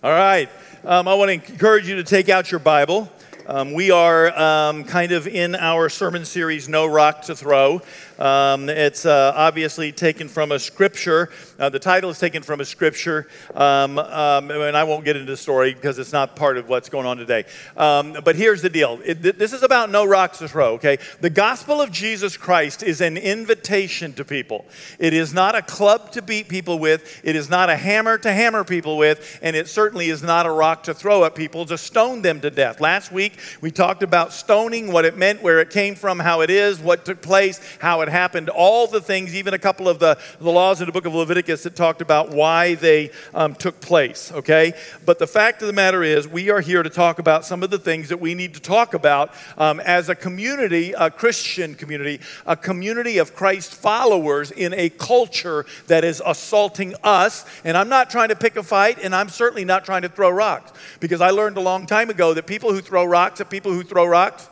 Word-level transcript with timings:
All 0.00 0.12
right. 0.12 0.48
Um, 0.84 1.08
I 1.08 1.14
want 1.14 1.28
to 1.30 1.52
encourage 1.52 1.88
you 1.88 1.96
to 1.96 2.04
take 2.04 2.28
out 2.28 2.52
your 2.52 2.60
Bible. 2.60 3.10
Um, 3.50 3.72
we 3.72 3.90
are 3.90 4.38
um, 4.38 4.84
kind 4.84 5.10
of 5.10 5.26
in 5.26 5.54
our 5.54 5.88
sermon 5.88 6.26
series, 6.26 6.68
No 6.68 6.84
Rock 6.84 7.22
to 7.22 7.34
Throw. 7.34 7.80
Um, 8.18 8.68
it's 8.68 9.06
uh, 9.06 9.32
obviously 9.34 9.90
taken 9.90 10.28
from 10.28 10.52
a 10.52 10.58
scripture. 10.58 11.30
Uh, 11.58 11.70
the 11.70 11.78
title 11.78 12.10
is 12.10 12.18
taken 12.18 12.42
from 12.42 12.60
a 12.60 12.64
scripture, 12.66 13.26
um, 13.54 13.98
um, 13.98 14.50
and 14.50 14.76
I 14.76 14.84
won't 14.84 15.06
get 15.06 15.16
into 15.16 15.32
the 15.32 15.36
story 15.36 15.72
because 15.72 15.98
it's 15.98 16.12
not 16.12 16.36
part 16.36 16.58
of 16.58 16.68
what's 16.68 16.90
going 16.90 17.06
on 17.06 17.16
today. 17.16 17.44
Um, 17.74 18.18
but 18.22 18.36
here's 18.36 18.60
the 18.60 18.68
deal 18.68 19.00
it, 19.02 19.22
this 19.22 19.54
is 19.54 19.62
about 19.62 19.90
no 19.90 20.04
rocks 20.04 20.40
to 20.40 20.48
throw, 20.48 20.74
okay? 20.74 20.98
The 21.22 21.30
gospel 21.30 21.80
of 21.80 21.90
Jesus 21.90 22.36
Christ 22.36 22.82
is 22.82 23.00
an 23.00 23.16
invitation 23.16 24.12
to 24.14 24.26
people. 24.26 24.66
It 24.98 25.14
is 25.14 25.32
not 25.32 25.54
a 25.54 25.62
club 25.62 26.12
to 26.12 26.20
beat 26.20 26.48
people 26.48 26.78
with, 26.78 27.18
it 27.24 27.34
is 27.34 27.48
not 27.48 27.70
a 27.70 27.76
hammer 27.76 28.18
to 28.18 28.30
hammer 28.30 28.62
people 28.62 28.98
with, 28.98 29.38
and 29.40 29.56
it 29.56 29.68
certainly 29.68 30.10
is 30.10 30.22
not 30.22 30.44
a 30.44 30.50
rock 30.50 30.82
to 30.82 30.92
throw 30.92 31.24
at 31.24 31.34
people 31.34 31.64
to 31.64 31.78
stone 31.78 32.20
them 32.20 32.42
to 32.42 32.50
death. 32.50 32.80
Last 32.80 33.10
week, 33.10 33.37
we 33.60 33.70
talked 33.70 34.02
about 34.02 34.32
stoning, 34.32 34.92
what 34.92 35.04
it 35.04 35.16
meant, 35.16 35.42
where 35.42 35.60
it 35.60 35.70
came 35.70 35.94
from, 35.94 36.18
how 36.18 36.40
it 36.40 36.50
is, 36.50 36.78
what 36.78 37.04
took 37.04 37.22
place, 37.22 37.60
how 37.78 38.00
it 38.00 38.08
happened, 38.08 38.48
all 38.48 38.86
the 38.86 39.00
things, 39.00 39.34
even 39.34 39.54
a 39.54 39.58
couple 39.58 39.88
of 39.88 39.98
the, 39.98 40.18
the 40.40 40.50
laws 40.50 40.80
in 40.80 40.86
the 40.86 40.92
book 40.92 41.06
of 41.06 41.14
Leviticus 41.14 41.62
that 41.62 41.76
talked 41.76 42.00
about 42.00 42.30
why 42.30 42.74
they 42.74 43.10
um, 43.34 43.54
took 43.54 43.80
place, 43.80 44.32
okay? 44.32 44.72
But 45.04 45.18
the 45.18 45.26
fact 45.26 45.62
of 45.62 45.66
the 45.66 45.72
matter 45.72 46.02
is, 46.02 46.26
we 46.26 46.50
are 46.50 46.60
here 46.60 46.82
to 46.82 46.90
talk 46.90 47.18
about 47.18 47.44
some 47.44 47.62
of 47.62 47.70
the 47.70 47.78
things 47.78 48.08
that 48.08 48.20
we 48.20 48.34
need 48.34 48.54
to 48.54 48.60
talk 48.60 48.94
about 48.94 49.32
um, 49.56 49.80
as 49.80 50.08
a 50.08 50.14
community, 50.14 50.92
a 50.92 51.10
Christian 51.10 51.74
community, 51.74 52.20
a 52.46 52.56
community 52.56 53.18
of 53.18 53.34
Christ 53.34 53.74
followers 53.74 54.50
in 54.50 54.72
a 54.74 54.88
culture 54.88 55.66
that 55.86 56.04
is 56.04 56.22
assaulting 56.24 56.94
us. 57.04 57.44
And 57.64 57.76
I'm 57.76 57.88
not 57.88 58.10
trying 58.10 58.30
to 58.30 58.36
pick 58.36 58.56
a 58.56 58.62
fight, 58.62 58.98
and 59.02 59.14
I'm 59.14 59.28
certainly 59.28 59.64
not 59.64 59.84
trying 59.84 60.02
to 60.02 60.08
throw 60.08 60.30
rocks, 60.30 60.72
because 61.00 61.20
I 61.20 61.30
learned 61.30 61.56
a 61.56 61.60
long 61.60 61.86
time 61.86 62.10
ago 62.10 62.34
that 62.34 62.46
people 62.46 62.72
who 62.72 62.80
throw 62.80 63.04
rocks 63.04 63.27
at 63.36 63.50
people 63.50 63.72
who 63.72 63.82
throw 63.82 64.06
rocks 64.06 64.48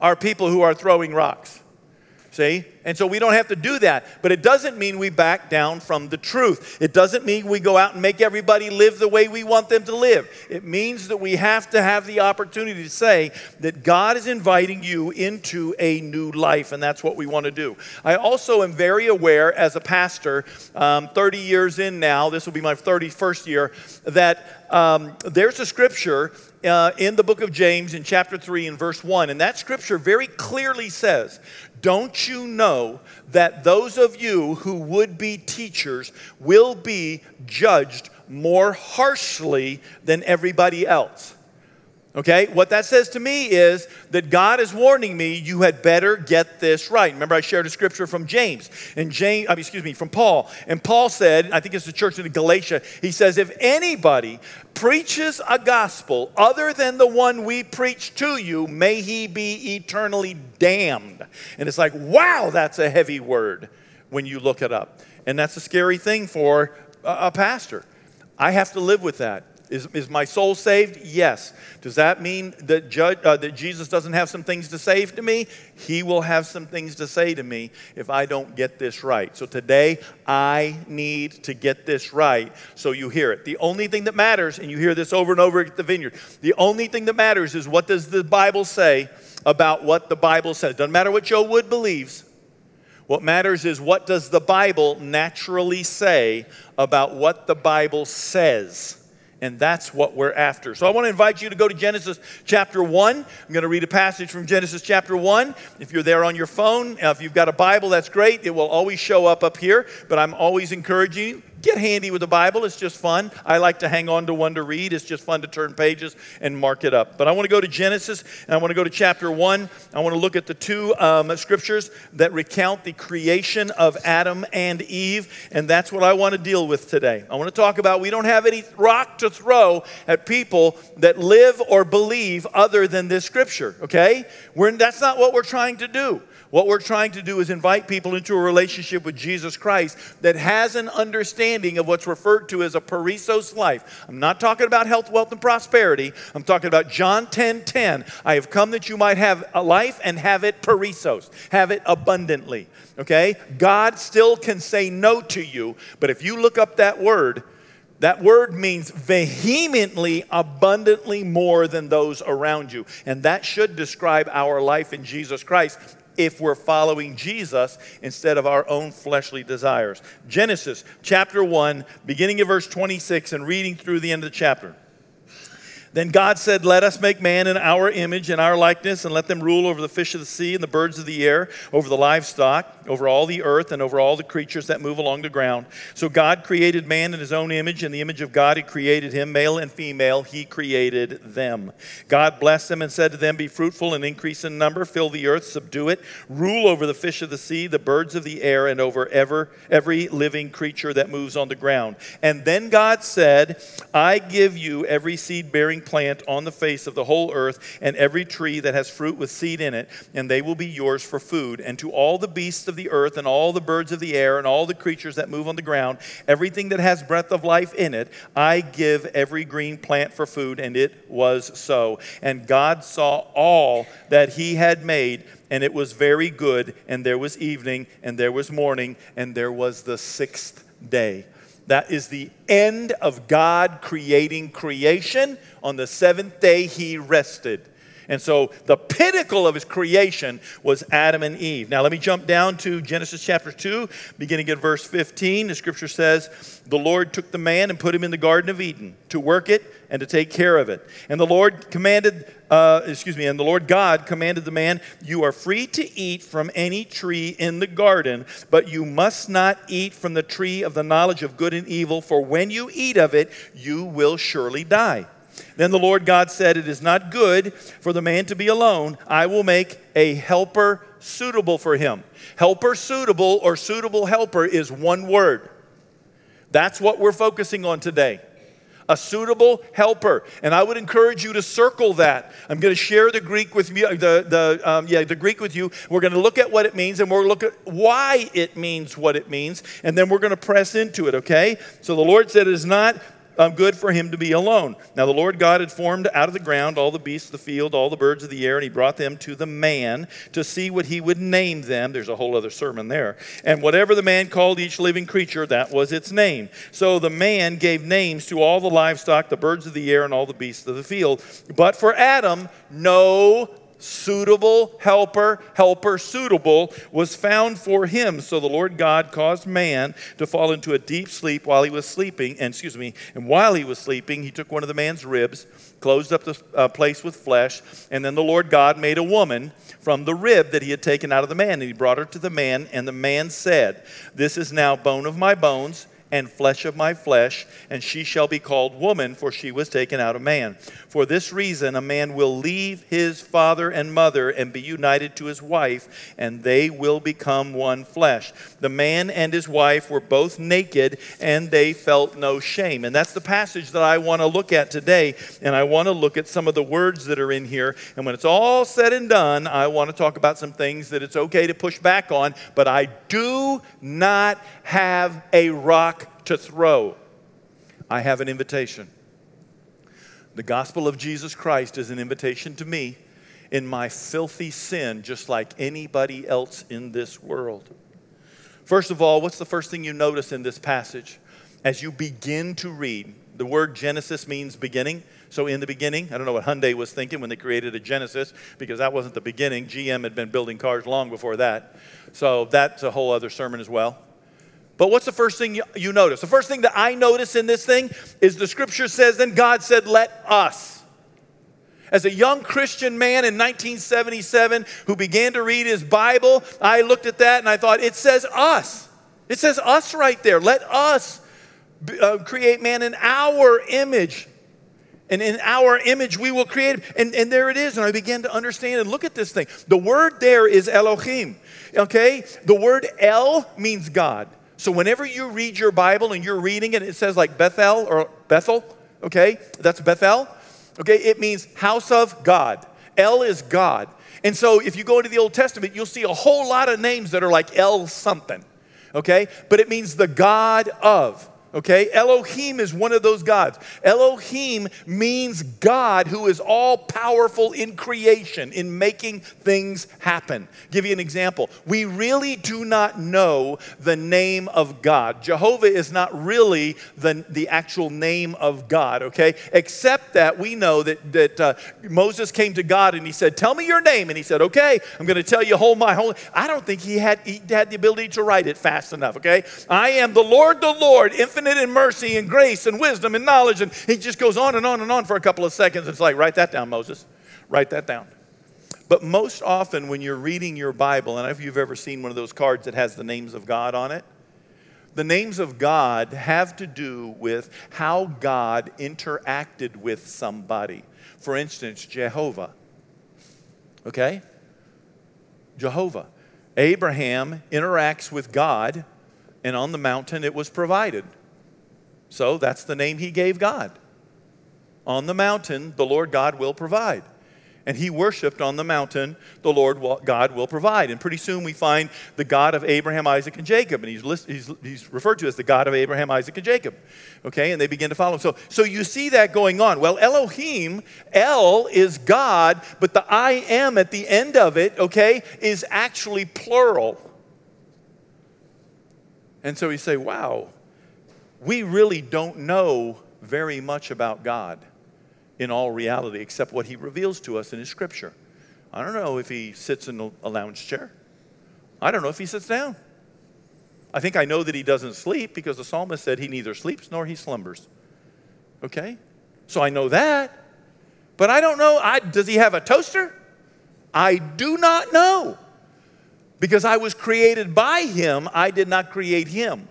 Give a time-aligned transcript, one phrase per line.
[0.00, 1.62] are people who are throwing rocks.
[2.36, 2.66] See?
[2.84, 4.04] And so we don't have to do that.
[4.20, 6.76] But it doesn't mean we back down from the truth.
[6.82, 9.84] It doesn't mean we go out and make everybody live the way we want them
[9.84, 10.28] to live.
[10.50, 13.30] It means that we have to have the opportunity to say
[13.60, 17.50] that God is inviting you into a new life, and that's what we want to
[17.50, 17.74] do.
[18.04, 20.44] I also am very aware as a pastor,
[20.74, 23.72] um, 30 years in now, this will be my 31st year,
[24.04, 26.32] that um, there's a scripture
[26.66, 29.30] uh, in the book of James in chapter 3 and verse 1.
[29.30, 31.40] And that scripture very clearly says,
[31.80, 33.00] Don't you know
[33.30, 40.86] that those of you who would be teachers will be judged more harshly than everybody
[40.86, 41.35] else?
[42.16, 46.16] Okay, what that says to me is that God is warning me, you had better
[46.16, 47.12] get this right.
[47.12, 50.50] Remember, I shared a scripture from James, and James, excuse me, from Paul.
[50.66, 54.40] And Paul said, I think it's the church in Galatia, he says, if anybody
[54.72, 60.38] preaches a gospel other than the one we preach to you, may he be eternally
[60.58, 61.26] damned.
[61.58, 63.68] And it's like, wow, that's a heavy word
[64.08, 65.00] when you look it up.
[65.26, 67.84] And that's a scary thing for a, a pastor.
[68.38, 69.55] I have to live with that.
[69.68, 71.04] Is, is my soul saved?
[71.04, 71.52] Yes.
[71.80, 75.48] Does that mean that, uh, that Jesus doesn't have some things to say to me?
[75.74, 79.36] He will have some things to say to me if I don't get this right.
[79.36, 83.44] So today, I need to get this right so you hear it.
[83.44, 86.14] The only thing that matters, and you hear this over and over at the vineyard,
[86.42, 89.08] the only thing that matters is what does the Bible say
[89.44, 90.76] about what the Bible says.
[90.76, 92.24] Doesn't matter what Joe Wood believes.
[93.08, 96.46] What matters is what does the Bible naturally say
[96.78, 99.02] about what the Bible says.
[99.40, 100.74] And that's what we're after.
[100.74, 103.16] So I want to invite you to go to Genesis chapter 1.
[103.16, 105.54] I'm going to read a passage from Genesis chapter 1.
[105.78, 108.44] If you're there on your phone, uh, if you've got a Bible, that's great.
[108.44, 112.20] It will always show up up here, but I'm always encouraging you get handy with
[112.20, 112.64] the Bible.
[112.64, 113.30] It's just fun.
[113.44, 114.92] I like to hang on to one to read.
[114.92, 117.18] It's just fun to turn pages and mark it up.
[117.18, 119.70] But I want to go to Genesis and I want to go to chapter 1.
[119.94, 124.44] I want to look at the two um, scriptures that recount the creation of Adam
[124.52, 125.48] and Eve.
[125.52, 127.24] And that's what I want to deal with today.
[127.30, 131.18] I want to talk about we don't have any rock to throw at people that
[131.18, 134.24] live or believe other than this scripture, okay?
[134.54, 136.22] We're, that's not what we're trying to do.
[136.50, 140.36] What we're trying to do is invite people into a relationship with Jesus Christ that
[140.36, 144.04] has an understanding of what's referred to as a perissos life.
[144.08, 146.12] I'm not talking about health, wealth, and prosperity.
[146.34, 148.04] I'm talking about John 10 10.
[148.24, 151.82] I have come that you might have a life and have it perissos, have it
[151.84, 152.68] abundantly.
[152.98, 153.34] Okay?
[153.58, 157.42] God still can say no to you, but if you look up that word,
[158.00, 162.84] that word means vehemently, abundantly more than those around you.
[163.06, 168.46] And that should describe our life in Jesus Christ if we're following Jesus instead of
[168.46, 170.02] our own fleshly desires.
[170.28, 174.74] Genesis chapter 1, beginning of verse 26 and reading through the end of the chapter.
[175.96, 179.28] Then God said, Let us make man in our image and our likeness, and let
[179.28, 181.88] them rule over the fish of the sea and the birds of the air, over
[181.88, 185.30] the livestock, over all the earth, and over all the creatures that move along the
[185.30, 185.64] ground.
[185.94, 187.82] So God created man in his own image.
[187.82, 191.72] In the image of God, he created him, male and female, he created them.
[192.08, 195.26] God blessed them and said to them, Be fruitful and increase in number, fill the
[195.26, 198.66] earth, subdue it, rule over the fish of the sea, the birds of the air,
[198.66, 201.96] and over ever, every living creature that moves on the ground.
[202.20, 203.62] And then God said,
[203.94, 207.96] I give you every seed bearing plant on the face of the whole earth, and
[207.96, 211.18] every tree that has fruit with seed in it, and they will be yours for
[211.18, 211.60] food.
[211.60, 214.36] And to all the beasts of the earth, and all the birds of the air,
[214.36, 215.98] and all the creatures that move on the ground,
[216.28, 220.60] everything that has breath of life in it, I give every green plant for food.
[220.60, 222.00] And it was so.
[222.20, 226.74] And God saw all that he had made, and it was very good.
[226.88, 231.26] And there was evening, and there was morning, and there was the sixth day.
[231.66, 235.36] That is the end of God creating creation.
[235.62, 237.68] On the seventh day, he rested.
[238.08, 241.68] And so the pinnacle of his creation was Adam and Eve.
[241.68, 245.48] Now let me jump down to Genesis chapter 2, beginning at verse 15.
[245.48, 248.60] The scripture says, The Lord took the man and put him in the Garden of
[248.60, 250.86] Eden to work it and to take care of it.
[251.08, 255.24] And the Lord commanded, uh, excuse me, and the Lord God commanded the man, You
[255.24, 259.92] are free to eat from any tree in the garden, but you must not eat
[259.92, 263.14] from the tree of the knowledge of good and evil, for when you eat of
[263.14, 265.06] it, you will surely die.
[265.56, 268.96] Then the Lord God said, It is not good for the man to be alone.
[269.06, 272.02] I will make a helper suitable for him.
[272.36, 275.50] Helper suitable or suitable helper is one word.
[276.50, 278.20] That's what we're focusing on today.
[278.88, 280.24] A suitable helper.
[280.42, 282.32] And I would encourage you to circle that.
[282.48, 285.56] I'm going to share the Greek with you, the, the, um, yeah, the Greek with
[285.56, 285.70] you.
[285.90, 288.96] We're going to look at what it means and we'll look at why it means
[288.96, 289.62] what it means.
[289.82, 291.56] And then we're going to press into it, okay?
[291.80, 292.96] So the Lord said it is not
[293.38, 294.76] um, good for him to be alone.
[294.94, 297.38] Now, the Lord God had formed out of the ground all the beasts of the
[297.38, 300.42] field, all the birds of the air, and he brought them to the man to
[300.44, 301.92] see what he would name them.
[301.92, 303.16] There's a whole other sermon there.
[303.44, 306.48] And whatever the man called each living creature, that was its name.
[306.70, 310.14] So the man gave names to all the livestock, the birds of the air, and
[310.14, 311.22] all the beasts of the field.
[311.54, 318.20] But for Adam, no suitable helper, helper suitable, was found for him.
[318.20, 321.86] So the Lord God caused man to fall into a deep sleep while he was
[321.86, 322.38] sleeping.
[322.38, 325.46] And excuse me, and while he was sleeping, he took one of the man's ribs,
[325.80, 329.52] closed up the uh, place with flesh, and then the Lord God made a woman
[329.80, 332.04] from the rib that he had taken out of the man, and he brought her
[332.06, 332.68] to the man.
[332.72, 336.94] And the man said, "This is now bone of my bones." And flesh of my
[336.94, 340.54] flesh, and she shall be called woman, for she was taken out of man.
[340.88, 345.26] For this reason, a man will leave his father and mother and be united to
[345.26, 348.32] his wife, and they will become one flesh.
[348.60, 352.84] The man and his wife were both naked, and they felt no shame.
[352.84, 355.92] And that's the passage that I want to look at today, and I want to
[355.92, 357.76] look at some of the words that are in here.
[357.96, 361.02] And when it's all said and done, I want to talk about some things that
[361.02, 366.96] it's okay to push back on, but I do not have a rock to throw.
[367.88, 368.90] I have an invitation.
[370.34, 372.98] The gospel of Jesus Christ is an invitation to me
[373.50, 377.68] in my filthy sin, just like anybody else in this world.
[378.64, 381.18] First of all, what's the first thing you notice in this passage?
[381.64, 385.02] As you begin to read, the word Genesis means beginning.
[385.30, 387.80] So, in the beginning, I don't know what Hyundai was thinking when they created a
[387.80, 389.66] Genesis, because that wasn't the beginning.
[389.66, 391.76] GM had been building cars long before that.
[392.12, 393.98] So, that's a whole other sermon as well.
[394.76, 396.20] But what's the first thing you, you notice?
[396.20, 397.90] The first thing that I notice in this thing
[398.20, 400.82] is the scripture says, Then God said, Let us.
[401.90, 407.06] As a young Christian man in 1977 who began to read his Bible, I looked
[407.06, 408.88] at that and I thought, It says us.
[409.28, 410.40] It says us right there.
[410.40, 411.20] Let us
[412.00, 414.28] uh, create man in our image.
[415.08, 416.80] And in our image, we will create.
[416.96, 417.76] And, and there it is.
[417.76, 419.46] And I began to understand and look at this thing.
[419.68, 421.36] The word there is Elohim.
[421.74, 422.24] Okay?
[422.44, 424.28] The word El means God.
[424.56, 428.10] So whenever you read your Bible and you're reading it, it says like Bethel or
[428.28, 428.64] Bethel,
[429.02, 429.38] okay?
[429.58, 430.28] That's Bethel.
[430.80, 432.64] Okay, it means house of God.
[432.96, 433.88] El is God.
[434.24, 436.80] And so if you go into the Old Testament, you'll see a whole lot of
[436.80, 438.44] names that are like El something.
[438.94, 439.28] Okay?
[439.48, 441.28] But it means the God of.
[441.56, 441.88] Okay?
[441.90, 443.58] Elohim is one of those gods.
[443.82, 450.48] Elohim means God who is all powerful in creation, in making things happen.
[450.70, 451.48] give you an example.
[451.64, 455.22] We really do not know the name of God.
[455.22, 459.34] Jehovah is not really the, the actual name of God, okay?
[459.54, 461.54] Except that we know that, that uh,
[461.88, 464.10] Moses came to God and he said, Tell me your name.
[464.10, 466.12] And he said, Okay, I'm going to tell you whole my whole.
[466.34, 469.44] I don't think he had, he had the ability to write it fast enough, okay?
[469.70, 473.24] I am the Lord, the Lord, infinite infinite in mercy and grace and wisdom and
[473.24, 473.60] knowledge.
[473.60, 475.88] And he just goes on and on and on for a couple of seconds.
[475.88, 477.06] It's like, write that down, Moses.
[477.48, 478.08] Write that down.
[478.88, 482.16] But most often, when you're reading your Bible, and if you've ever seen one of
[482.16, 484.04] those cards that has the names of God on it,
[484.94, 490.84] the names of God have to do with how God interacted with somebody.
[491.18, 492.52] For instance, Jehovah.
[493.84, 494.22] Okay?
[495.58, 496.06] Jehovah.
[496.56, 498.84] Abraham interacts with God,
[499.44, 501.04] and on the mountain it was provided.
[502.08, 503.78] So that's the name he gave God.
[504.86, 507.02] On the mountain, the Lord God will provide.
[507.68, 510.88] And he worshiped on the mountain, the Lord God will provide.
[510.92, 513.82] And pretty soon we find the God of Abraham, Isaac, and Jacob.
[513.82, 516.76] And he's, he's, he's referred to as the God of Abraham, Isaac, and Jacob.
[517.24, 518.20] Okay, and they begin to follow him.
[518.20, 519.80] So, so you see that going on.
[519.80, 520.82] Well, Elohim,
[521.12, 526.24] El is God, but the I am at the end of it, okay, is actually
[526.24, 527.00] plural.
[529.42, 530.50] And so we say, wow,
[531.40, 534.58] we really don't know very much about God
[535.38, 538.12] in all reality except what he reveals to us in his scripture.
[538.72, 540.92] I don't know if he sits in a lounge chair.
[541.80, 542.76] I don't know if he sits down.
[543.92, 546.90] I think I know that he doesn't sleep because the psalmist said he neither sleeps
[546.90, 547.68] nor he slumbers.
[548.62, 548.98] Okay?
[549.46, 550.32] So I know that.
[551.16, 551.78] But I don't know.
[551.82, 553.14] I, does he have a toaster?
[553.94, 555.38] I do not know.
[556.38, 559.68] Because I was created by him, I did not create him.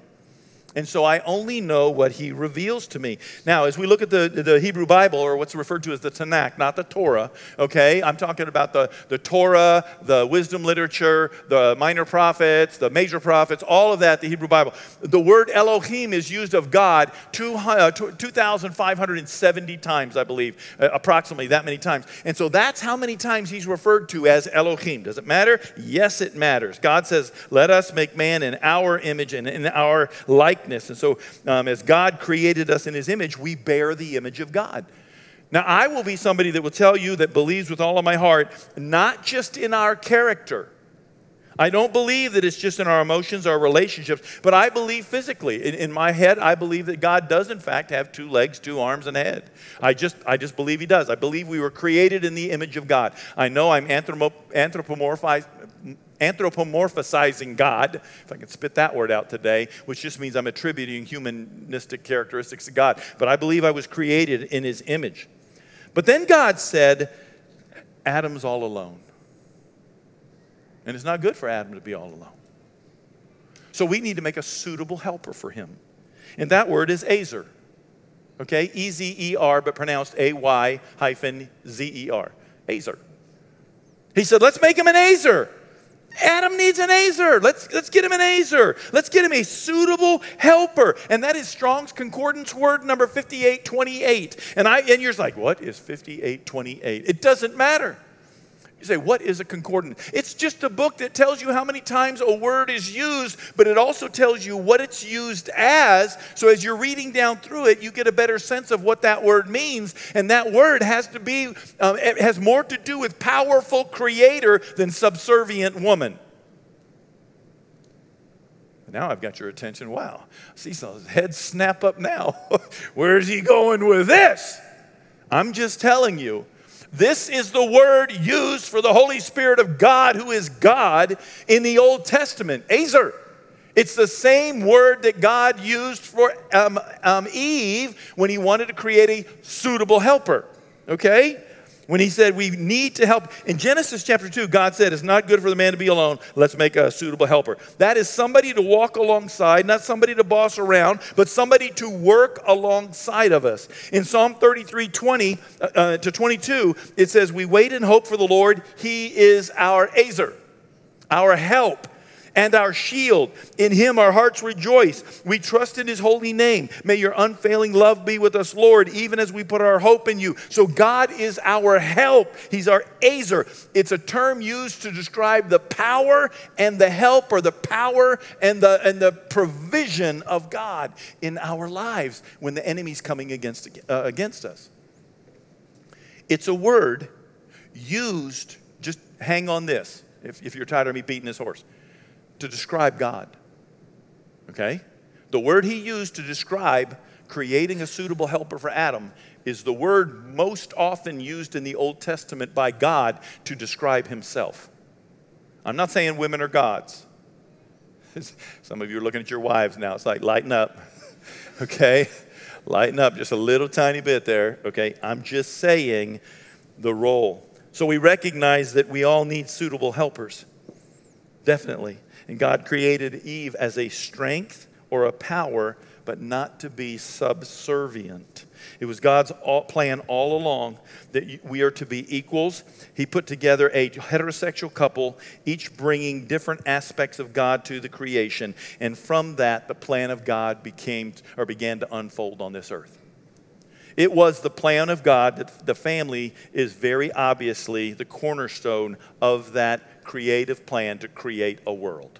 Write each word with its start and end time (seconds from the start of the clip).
And 0.75 0.88
so 0.88 1.05
I 1.05 1.20
only 1.20 1.62
know 1.62 1.89
what 1.89 2.12
he 2.12 2.34
reveals 2.34 2.86
to 2.88 3.00
me. 3.00 3.17
Now, 3.46 3.63
as 3.63 3.77
we 3.77 3.88
look 3.88 4.01
at 4.01 4.10
the, 4.10 4.27
the 4.27 4.60
Hebrew 4.60 4.86
Bible, 4.86 5.20
or 5.20 5.38
what's 5.38 5.55
referred 5.55 5.84
to 5.84 5.94
as 5.94 6.01
the 6.01 6.12
Tanakh, 6.12 6.58
not 6.58 6.75
the 6.75 6.84
Torah, 6.84 7.32
okay? 7.58 8.03
I'm 8.03 8.17
talking 8.17 8.50
about 8.50 8.74
the, 8.74 8.91
the 9.08 9.17
Torah, 9.17 9.86
the 10.01 10.27
wisdom 10.27 10.65
literature, 10.65 11.32
the 11.48 11.75
minor 11.77 12.03
prophets, 12.03 12.77
the 12.77 12.89
major 12.89 13.22
prophets, 13.22 13.63
all 13.63 13.94
of 13.94 14.01
that, 14.01 14.20
the 14.20 14.27
Hebrew 14.27 14.50
Bible. 14.50 14.74
The 15.00 15.20
word 15.20 15.50
Elohim 15.53 16.12
is 16.12 16.29
used 16.29 16.53
of 16.53 16.72
God 16.72 17.12
uh, 17.39 17.91
2,570 17.91 19.77
times, 19.77 20.17
I 20.17 20.25
believe, 20.25 20.75
uh, 20.79 20.89
approximately 20.91 21.48
that 21.48 21.63
many 21.63 21.77
times. 21.77 22.05
And 22.25 22.36
so 22.36 22.50
that's 22.50 22.82
how 22.82 22.98
many 22.98 23.15
times 23.15 23.50
he's 23.50 23.65
referred 23.65 24.10
to 24.10 24.27
as 24.27 24.50
Elohim. 24.51 25.03
Does 25.03 25.17
it 25.17 25.25
matter? 25.25 25.62
Yes, 25.77 26.20
it 26.20 26.36
matters. 26.36 26.79
God 26.79 27.08
says, 27.08 27.32
let 27.50 27.70
us 27.70 27.94
make 27.94 28.17
man 28.17 28.44
in 28.44 28.58
our 28.62 29.00
image 29.00 29.34
and 29.34 29.48
in 29.48 29.67
our 29.67 30.10
likeness 30.27 30.65
likeness. 30.66 30.90
And 30.90 30.98
so, 30.98 31.20
um, 31.46 31.68
as 31.68 31.84
God 31.84 32.20
created 32.20 32.70
us 32.70 32.88
in 32.88 32.94
his 32.94 33.08
image, 33.10 33.38
we 33.38 33.56
bear 33.56 33.94
the 33.94 34.18
image 34.18 34.40
of 34.40 34.52
God. 34.52 34.86
Now, 35.52 35.62
I 35.62 35.88
will 35.88 36.04
be 36.04 36.16
somebody 36.16 36.52
that 36.52 36.64
will 36.64 36.72
tell 36.72 36.98
you 36.98 37.16
that 37.18 37.34
believes 37.34 37.70
with 37.70 37.80
all 37.80 38.00
of 38.00 38.06
my 38.06 38.16
heart, 38.16 38.52
not 38.76 39.24
just 39.24 39.58
in 39.58 39.74
our 39.74 39.96
character. 39.96 40.70
I 41.58 41.70
don't 41.70 41.94
believe 41.94 42.34
that 42.34 42.44
it's 42.44 42.58
just 42.58 42.82
in 42.82 42.88
our 42.88 43.02
emotions, 43.02 43.48
our 43.48 43.58
relationships, 43.58 44.40
but 44.42 44.54
I 44.54 44.70
believe 44.70 45.06
physically. 45.06 45.64
In, 45.64 45.76
in, 45.76 45.92
my 45.92 46.12
head, 46.12 46.38
I 46.38 46.56
believe 46.56 46.88
that 46.88 47.00
God 47.00 47.30
does, 47.30 47.50
in 47.50 47.60
fact, 47.60 47.92
have 47.92 48.12
two 48.12 48.30
legs, 48.30 48.60
two 48.60 48.82
arms, 48.82 49.08
and 49.08 49.16
a 49.16 49.24
head. 49.24 49.52
I 49.80 49.94
just, 49.94 50.18
I 50.28 50.36
just 50.36 50.58
believe 50.58 50.82
He 50.82 50.86
does. 50.86 51.10
I 51.10 51.16
believe 51.16 51.48
we 51.48 51.62
were 51.62 51.70
created 51.70 52.26
in 52.26 52.36
the 52.36 52.52
image 52.52 52.76
of 52.76 52.88
God. 52.88 53.14
I 53.38 53.48
know 53.48 53.72
I'm 53.72 53.88
anthropomorphized, 53.88 55.48
anthropomorphizing 56.20 57.58
God, 57.58 57.96
if 57.96 58.32
I 58.32 58.38
can 58.38 58.48
spit 58.48 58.76
that 58.76 58.96
word 58.96 59.12
out 59.12 59.30
today, 59.30 59.68
which 59.86 60.02
just 60.02 60.20
means 60.20 60.36
I'm 60.36 60.48
attributing 60.48 61.06
humanistic 61.06 62.04
characteristics 62.04 62.66
to 62.66 62.72
God. 62.72 63.02
But 63.18 63.28
I 63.28 63.36
believe 63.36 63.64
I 63.64 63.72
was 63.72 63.88
created 63.88 64.44
in 64.44 64.64
his 64.64 64.84
image. 64.88 65.28
But 65.94 66.06
then 66.06 66.26
God 66.26 66.60
said, 66.60 67.10
Adam's 68.06 68.44
all 68.44 68.64
alone. 68.64 69.00
And 70.86 70.96
it's 70.96 71.06
not 71.06 71.22
good 71.22 71.36
for 71.36 71.50
Adam 71.50 71.74
to 71.74 71.82
be 71.82 71.94
all 71.94 72.10
alone. 72.10 72.30
So 73.72 73.86
we 73.86 74.00
need 74.00 74.16
to 74.18 74.22
make 74.22 74.38
a 74.38 74.44
suitable 74.44 74.98
helper 74.98 75.34
for 75.34 75.50
him. 75.50 75.78
And 76.38 76.50
that 76.52 76.70
word 76.70 76.90
is 76.90 77.04
Azer. 77.04 77.46
Okay? 78.40 78.70
E 78.74 78.92
Z 78.92 79.16
E 79.18 79.36
R, 79.36 79.62
but 79.62 79.76
pronounced 79.76 80.16
A 80.18 80.34
Y 80.34 80.80
hyphen 80.98 81.50
Z 81.68 81.92
E 81.94 82.10
R. 82.10 82.32
Azer. 82.68 82.98
He 84.14 84.24
said, 84.24 84.42
let's 84.42 84.62
make 84.62 84.78
him 84.78 84.88
an 84.88 84.96
Azer. 84.96 85.50
Adam 86.22 86.58
needs 86.58 86.80
an 86.80 86.90
Azer. 86.90 87.42
Let's, 87.42 87.72
let's 87.74 87.90
get 87.90 88.04
him 88.04 88.12
an 88.12 88.20
Azer. 88.20 88.78
Let's 88.94 89.10
get 89.10 89.26
him 89.26 89.34
a 89.34 89.44
suitable 89.44 90.22
helper. 90.38 90.96
And 91.10 91.24
that 91.24 91.36
is 91.36 91.48
Strong's 91.48 91.92
Concordance 91.92 92.54
word 92.54 92.84
number 92.84 93.08
5828. 93.08 94.54
And, 94.56 94.68
I, 94.68 94.80
and 94.82 95.02
you're 95.02 95.14
like, 95.14 95.38
what 95.38 95.62
is 95.62 95.80
5828? 95.80 97.04
It 97.06 97.22
doesn't 97.22 97.56
matter. 97.56 97.98
You 98.86 98.96
say, 98.96 98.98
what 98.98 99.24
is 99.24 99.39
a 99.39 99.46
concordance? 99.46 100.12
It's 100.13 100.36
just 100.36 100.63
a 100.63 100.70
book 100.70 100.98
that 100.98 101.15
tells 101.15 101.42
you 101.42 101.51
how 101.51 101.63
many 101.63 101.82
times 101.82 102.22
a 102.22 102.36
word 102.36 102.70
is 102.70 102.96
used, 102.96 103.39
but 103.56 103.65
it 103.65 103.80
also 103.80 104.08
tells 104.08 104.46
you 104.46 104.56
what 104.56 104.80
it's 104.80 105.04
used 105.04 105.50
as. 105.50 106.20
So 106.36 106.50
as 106.50 106.63
you're 106.63 106.77
reading 106.77 107.12
down 107.12 107.38
through 107.38 107.65
it, 107.68 107.82
you 107.82 107.92
get 107.92 108.06
a 108.06 108.12
better 108.12 108.38
sense 108.38 108.70
of 108.70 108.84
what 108.84 109.01
that 109.01 109.24
word 109.24 109.50
means. 109.50 109.96
And 110.13 110.30
that 110.30 110.51
word 110.51 110.84
has 110.84 111.08
to 111.08 111.20
be, 111.20 111.48
um, 111.80 111.98
it 111.98 112.22
has 112.22 112.39
more 112.39 112.63
to 112.63 112.77
do 112.77 113.00
with 113.00 113.18
powerful 113.18 113.86
creator 113.86 114.62
than 114.77 114.92
subservient 114.92 115.82
woman. 115.82 116.20
Now 118.88 119.10
I've 119.10 119.20
got 119.20 119.39
your 119.39 119.50
attention. 119.50 119.89
Wow. 119.89 120.25
See 120.54 120.74
some 120.74 121.04
heads 121.06 121.38
snap 121.38 121.84
up 121.84 121.98
now. 121.98 122.36
Where's 122.94 123.27
he 123.27 123.42
going 123.42 123.88
with 123.88 124.06
this? 124.06 124.60
I'm 125.32 125.54
just 125.54 125.82
telling 125.82 126.20
you 126.20 126.46
this 126.98 127.30
is 127.30 127.52
the 127.52 127.64
word 127.64 128.12
used 128.12 128.66
for 128.66 128.82
the 128.82 128.94
Holy 128.94 129.20
Spirit 129.20 129.60
of 129.60 129.78
God, 129.78 130.16
who 130.16 130.32
is 130.32 130.50
God 130.50 131.18
in 131.48 131.64
the 131.64 131.80
Old 131.80 132.06
Testament, 132.06 132.68
Azer. 132.68 133.14
It's 133.75 133.96
the 133.96 134.08
same 134.08 134.62
word 134.62 135.04
that 135.04 135.20
God 135.20 135.60
used 135.60 136.02
for 136.02 136.34
um, 136.54 136.80
um, 137.04 137.28
Eve 137.34 138.00
when 138.16 138.30
he 138.30 138.38
wanted 138.38 138.70
to 138.70 138.74
create 138.74 139.10
a 139.10 139.44
suitable 139.44 140.00
helper. 140.00 140.46
Okay? 140.88 141.44
When 141.88 142.00
he 142.00 142.10
said 142.10 142.36
we 142.36 142.50
need 142.51 142.96
to 142.96 143.06
help. 143.06 143.27
In 143.46 143.58
Genesis 143.58 144.04
chapter 144.04 144.30
2, 144.30 144.48
God 144.48 144.75
said 144.75 144.94
it's 144.94 145.04
not 145.04 145.27
good 145.27 145.42
for 145.42 145.50
the 145.50 145.56
man 145.56 145.74
to 145.74 145.77
be 145.77 145.88
alone. 145.88 146.20
Let's 146.36 146.58
make 146.58 146.75
a 146.75 146.92
suitable 146.92 147.25
helper. 147.25 147.58
That 147.77 147.98
is 147.98 148.10
somebody 148.10 148.54
to 148.54 148.62
walk 148.62 148.96
alongside, 148.96 149.65
not 149.65 149.82
somebody 149.82 150.15
to 150.15 150.24
boss 150.24 150.58
around, 150.58 151.00
but 151.15 151.27
somebody 151.27 151.70
to 151.72 151.89
work 151.89 152.42
alongside 152.48 153.32
of 153.32 153.46
us. 153.46 153.68
In 153.92 154.04
Psalm 154.04 154.36
33 154.36 154.88
20 154.88 155.38
uh, 155.62 155.68
uh 155.75 155.98
to 155.98 156.12
22, 156.12 156.75
it 156.98 157.10
says, 157.10 157.32
We 157.32 157.46
wait 157.46 157.74
and 157.74 157.84
hope 157.84 158.08
for 158.08 158.18
the 158.18 158.27
Lord. 158.27 158.63
He 158.77 159.08
is 159.08 159.51
our 159.56 159.88
Azer, 159.89 160.34
our 161.12 161.36
help 161.36 161.88
and 162.36 162.54
our 162.54 162.74
shield. 162.74 163.32
In 163.58 163.72
him 163.72 163.98
our 163.98 164.12
hearts 164.12 164.44
rejoice. 164.44 165.22
We 165.25 165.39
trust 165.39 165.77
in 165.77 165.88
his 165.88 166.00
holy 166.00 166.34
name. 166.34 166.70
May 166.84 166.96
your 166.96 167.13
unfailing 167.15 167.74
love 167.74 168.06
be 168.06 168.20
with 168.20 168.36
us, 168.36 168.54
Lord, 168.54 168.89
even 168.89 169.20
as 169.20 169.32
we 169.32 169.44
put 169.44 169.62
our 169.62 169.80
hope 169.80 170.08
in 170.08 170.20
you. 170.20 170.36
So 170.50 170.68
God 170.68 171.12
is 171.12 171.39
our 171.44 171.80
help. 171.80 172.36
He's 172.51 172.68
our 172.68 172.84
azer. 173.01 173.48
It's 173.74 173.92
a 173.92 173.98
term 173.98 174.42
used 174.42 174.82
to 174.84 174.92
describe 174.92 175.50
the 175.50 175.60
power 175.60 176.30
and 176.58 176.77
the 176.77 176.89
help 176.89 177.32
or 177.32 177.42
the 177.42 177.51
power 177.51 178.20
and 178.42 178.62
the 178.62 178.80
and 178.84 179.00
the 179.00 179.12
provision 179.12 180.22
of 180.24 180.50
God 180.50 180.94
in 181.22 181.38
our 181.38 181.70
lives 181.70 182.24
when 182.39 182.54
the 182.54 182.68
enemy's 182.68 183.01
coming 183.01 183.32
against 183.32 183.70
uh, 183.89 184.01
against 184.04 184.46
us. 184.46 184.70
It's 186.27 186.48
a 186.48 186.54
word 186.54 187.10
used 187.74 188.58
just 188.82 189.00
hang 189.20 189.50
on 189.50 189.65
this 189.65 190.04
if, 190.24 190.44
if 190.44 190.56
you're 190.56 190.65
tired 190.65 190.88
of 190.88 190.96
me 190.96 191.01
beating 191.01 191.25
this 191.25 191.38
horse 191.38 191.63
to 192.39 192.48
describe 192.48 193.00
God. 193.00 193.36
Okay? 194.50 194.82
The 195.32 195.39
word 195.39 195.65
he 195.65 195.80
used 195.80 196.15
to 196.15 196.22
describe 196.22 196.98
creating 197.27 197.82
a 197.82 197.88
suitable 197.88 198.27
helper 198.27 198.58
for 198.58 198.70
Adam 198.70 199.12
is 199.46 199.63
the 199.63 199.74
word 199.74 200.36
most 200.36 200.74
often 200.75 201.20
used 201.20 201.56
in 201.56 201.63
the 201.63 201.75
Old 201.75 202.01
Testament 202.01 202.54
by 202.54 202.72
God 202.72 203.20
to 203.46 203.56
describe 203.56 204.08
himself. 204.08 204.70
I'm 205.63 205.75
not 205.75 205.92
saying 205.92 206.18
women 206.18 206.42
are 206.42 206.48
gods. 206.48 207.06
Some 208.62 208.82
of 208.82 208.89
you 208.89 208.98
are 209.00 209.01
looking 209.01 209.22
at 209.22 209.30
your 209.30 209.39
wives 209.39 209.77
now. 209.77 209.96
It's 209.96 210.06
like, 210.06 210.22
lighten 210.22 210.51
up. 210.51 210.77
okay? 211.62 212.08
Lighten 212.65 213.00
up 213.00 213.15
just 213.15 213.32
a 213.32 213.36
little 213.36 213.70
tiny 213.70 214.01
bit 214.01 214.25
there. 214.25 214.60
Okay? 214.65 214.96
I'm 215.01 215.24
just 215.24 215.58
saying 215.58 216.22
the 216.77 216.94
role. 216.94 217.48
So 217.72 217.86
we 217.86 217.98
recognize 217.98 218.74
that 218.74 218.88
we 218.89 219.04
all 219.04 219.25
need 219.25 219.50
suitable 219.50 219.92
helpers. 219.92 220.46
Definitely. 221.44 221.98
And 222.27 222.39
God 222.39 222.65
created 222.65 223.25
Eve 223.25 223.55
as 223.55 223.77
a 223.77 223.89
strength 223.89 224.67
or 224.89 225.05
a 225.05 225.12
power, 225.12 225.77
but 226.05 226.22
not 226.22 226.60
to 226.60 226.70
be 226.70 226.98
subservient. 226.98 228.46
It 228.79 228.86
was 228.86 229.00
God's 229.00 229.32
plan 229.67 230.01
all 230.08 230.38
along 230.38 230.79
that 231.12 231.44
we 231.44 231.62
are 231.62 231.72
to 231.72 231.86
be 231.86 232.15
equals. 232.15 232.63
He 232.94 233.05
put 233.05 233.27
together 233.27 233.70
a 233.74 233.89
heterosexual 233.89 234.74
couple, 234.74 235.17
each 235.46 235.75
bringing 235.77 236.25
different 236.25 236.62
aspects 236.65 237.20
of 237.20 237.34
God 237.34 237.65
to 237.65 237.79
the 237.79 237.89
creation. 237.89 238.55
And 238.79 238.98
from 238.98 239.36
that, 239.36 239.67
the 239.67 239.75
plan 239.75 240.12
of 240.12 240.25
God 240.25 240.63
became 240.63 241.13
or 241.38 241.46
began 241.46 241.79
to 241.79 241.96
unfold 241.96 242.41
on 242.41 242.53
this 242.53 242.72
earth. 242.72 242.98
It 243.98 244.12
was 244.12 244.42
the 244.42 244.50
plan 244.50 244.90
of 244.90 245.04
God 245.04 245.38
that 245.38 245.66
the 245.66 245.75
family 245.75 246.34
is 246.52 246.74
very 246.74 247.12
obviously 247.14 247.94
the 247.94 248.06
cornerstone 248.06 248.98
of 249.22 249.54
that 249.54 250.04
creative 250.04 250.66
plan 250.66 251.00
to 251.00 251.08
create 251.08 251.60
a 251.66 251.74
world. 251.74 252.20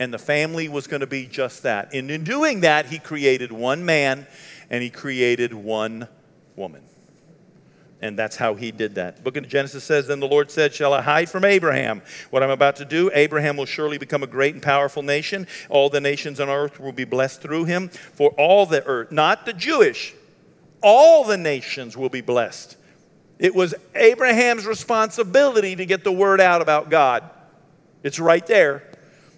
And 0.00 0.12
the 0.12 0.18
family 0.18 0.68
was 0.68 0.88
going 0.88 1.00
to 1.00 1.06
be 1.06 1.26
just 1.26 1.62
that. 1.62 1.94
And 1.94 2.10
in 2.10 2.24
doing 2.24 2.60
that, 2.60 2.86
he 2.86 2.98
created 2.98 3.52
one 3.52 3.84
man 3.84 4.26
and 4.68 4.82
he 4.82 4.90
created 4.90 5.54
one 5.54 6.08
woman. 6.56 6.82
And 8.02 8.18
that's 8.18 8.36
how 8.36 8.54
he 8.54 8.72
did 8.72 8.96
that. 8.96 9.22
Book 9.22 9.36
of 9.36 9.48
Genesis 9.48 9.84
says, 9.84 10.08
Then 10.08 10.20
the 10.20 10.26
Lord 10.26 10.50
said, 10.50 10.74
Shall 10.74 10.92
I 10.92 11.00
hide 11.00 11.30
from 11.30 11.44
Abraham 11.44 12.02
what 12.30 12.42
I'm 12.42 12.50
about 12.50 12.76
to 12.76 12.84
do? 12.84 13.10
Abraham 13.14 13.56
will 13.56 13.64
surely 13.64 13.96
become 13.96 14.22
a 14.22 14.26
great 14.26 14.52
and 14.52 14.62
powerful 14.62 15.02
nation. 15.02 15.46
All 15.70 15.88
the 15.88 16.00
nations 16.00 16.40
on 16.40 16.50
earth 16.50 16.80
will 16.80 16.92
be 16.92 17.04
blessed 17.04 17.40
through 17.40 17.64
him. 17.64 17.88
For 17.88 18.30
all 18.30 18.66
the 18.66 18.84
earth, 18.84 19.12
not 19.12 19.46
the 19.46 19.54
Jewish, 19.54 20.12
all 20.84 21.24
the 21.24 21.38
nations 21.38 21.96
will 21.96 22.10
be 22.10 22.20
blessed. 22.20 22.76
It 23.38 23.54
was 23.54 23.74
Abraham's 23.94 24.66
responsibility 24.66 25.74
to 25.74 25.86
get 25.86 26.04
the 26.04 26.12
word 26.12 26.40
out 26.40 26.60
about 26.60 26.90
God. 26.90 27.28
It's 28.02 28.20
right 28.20 28.46
there. 28.46 28.84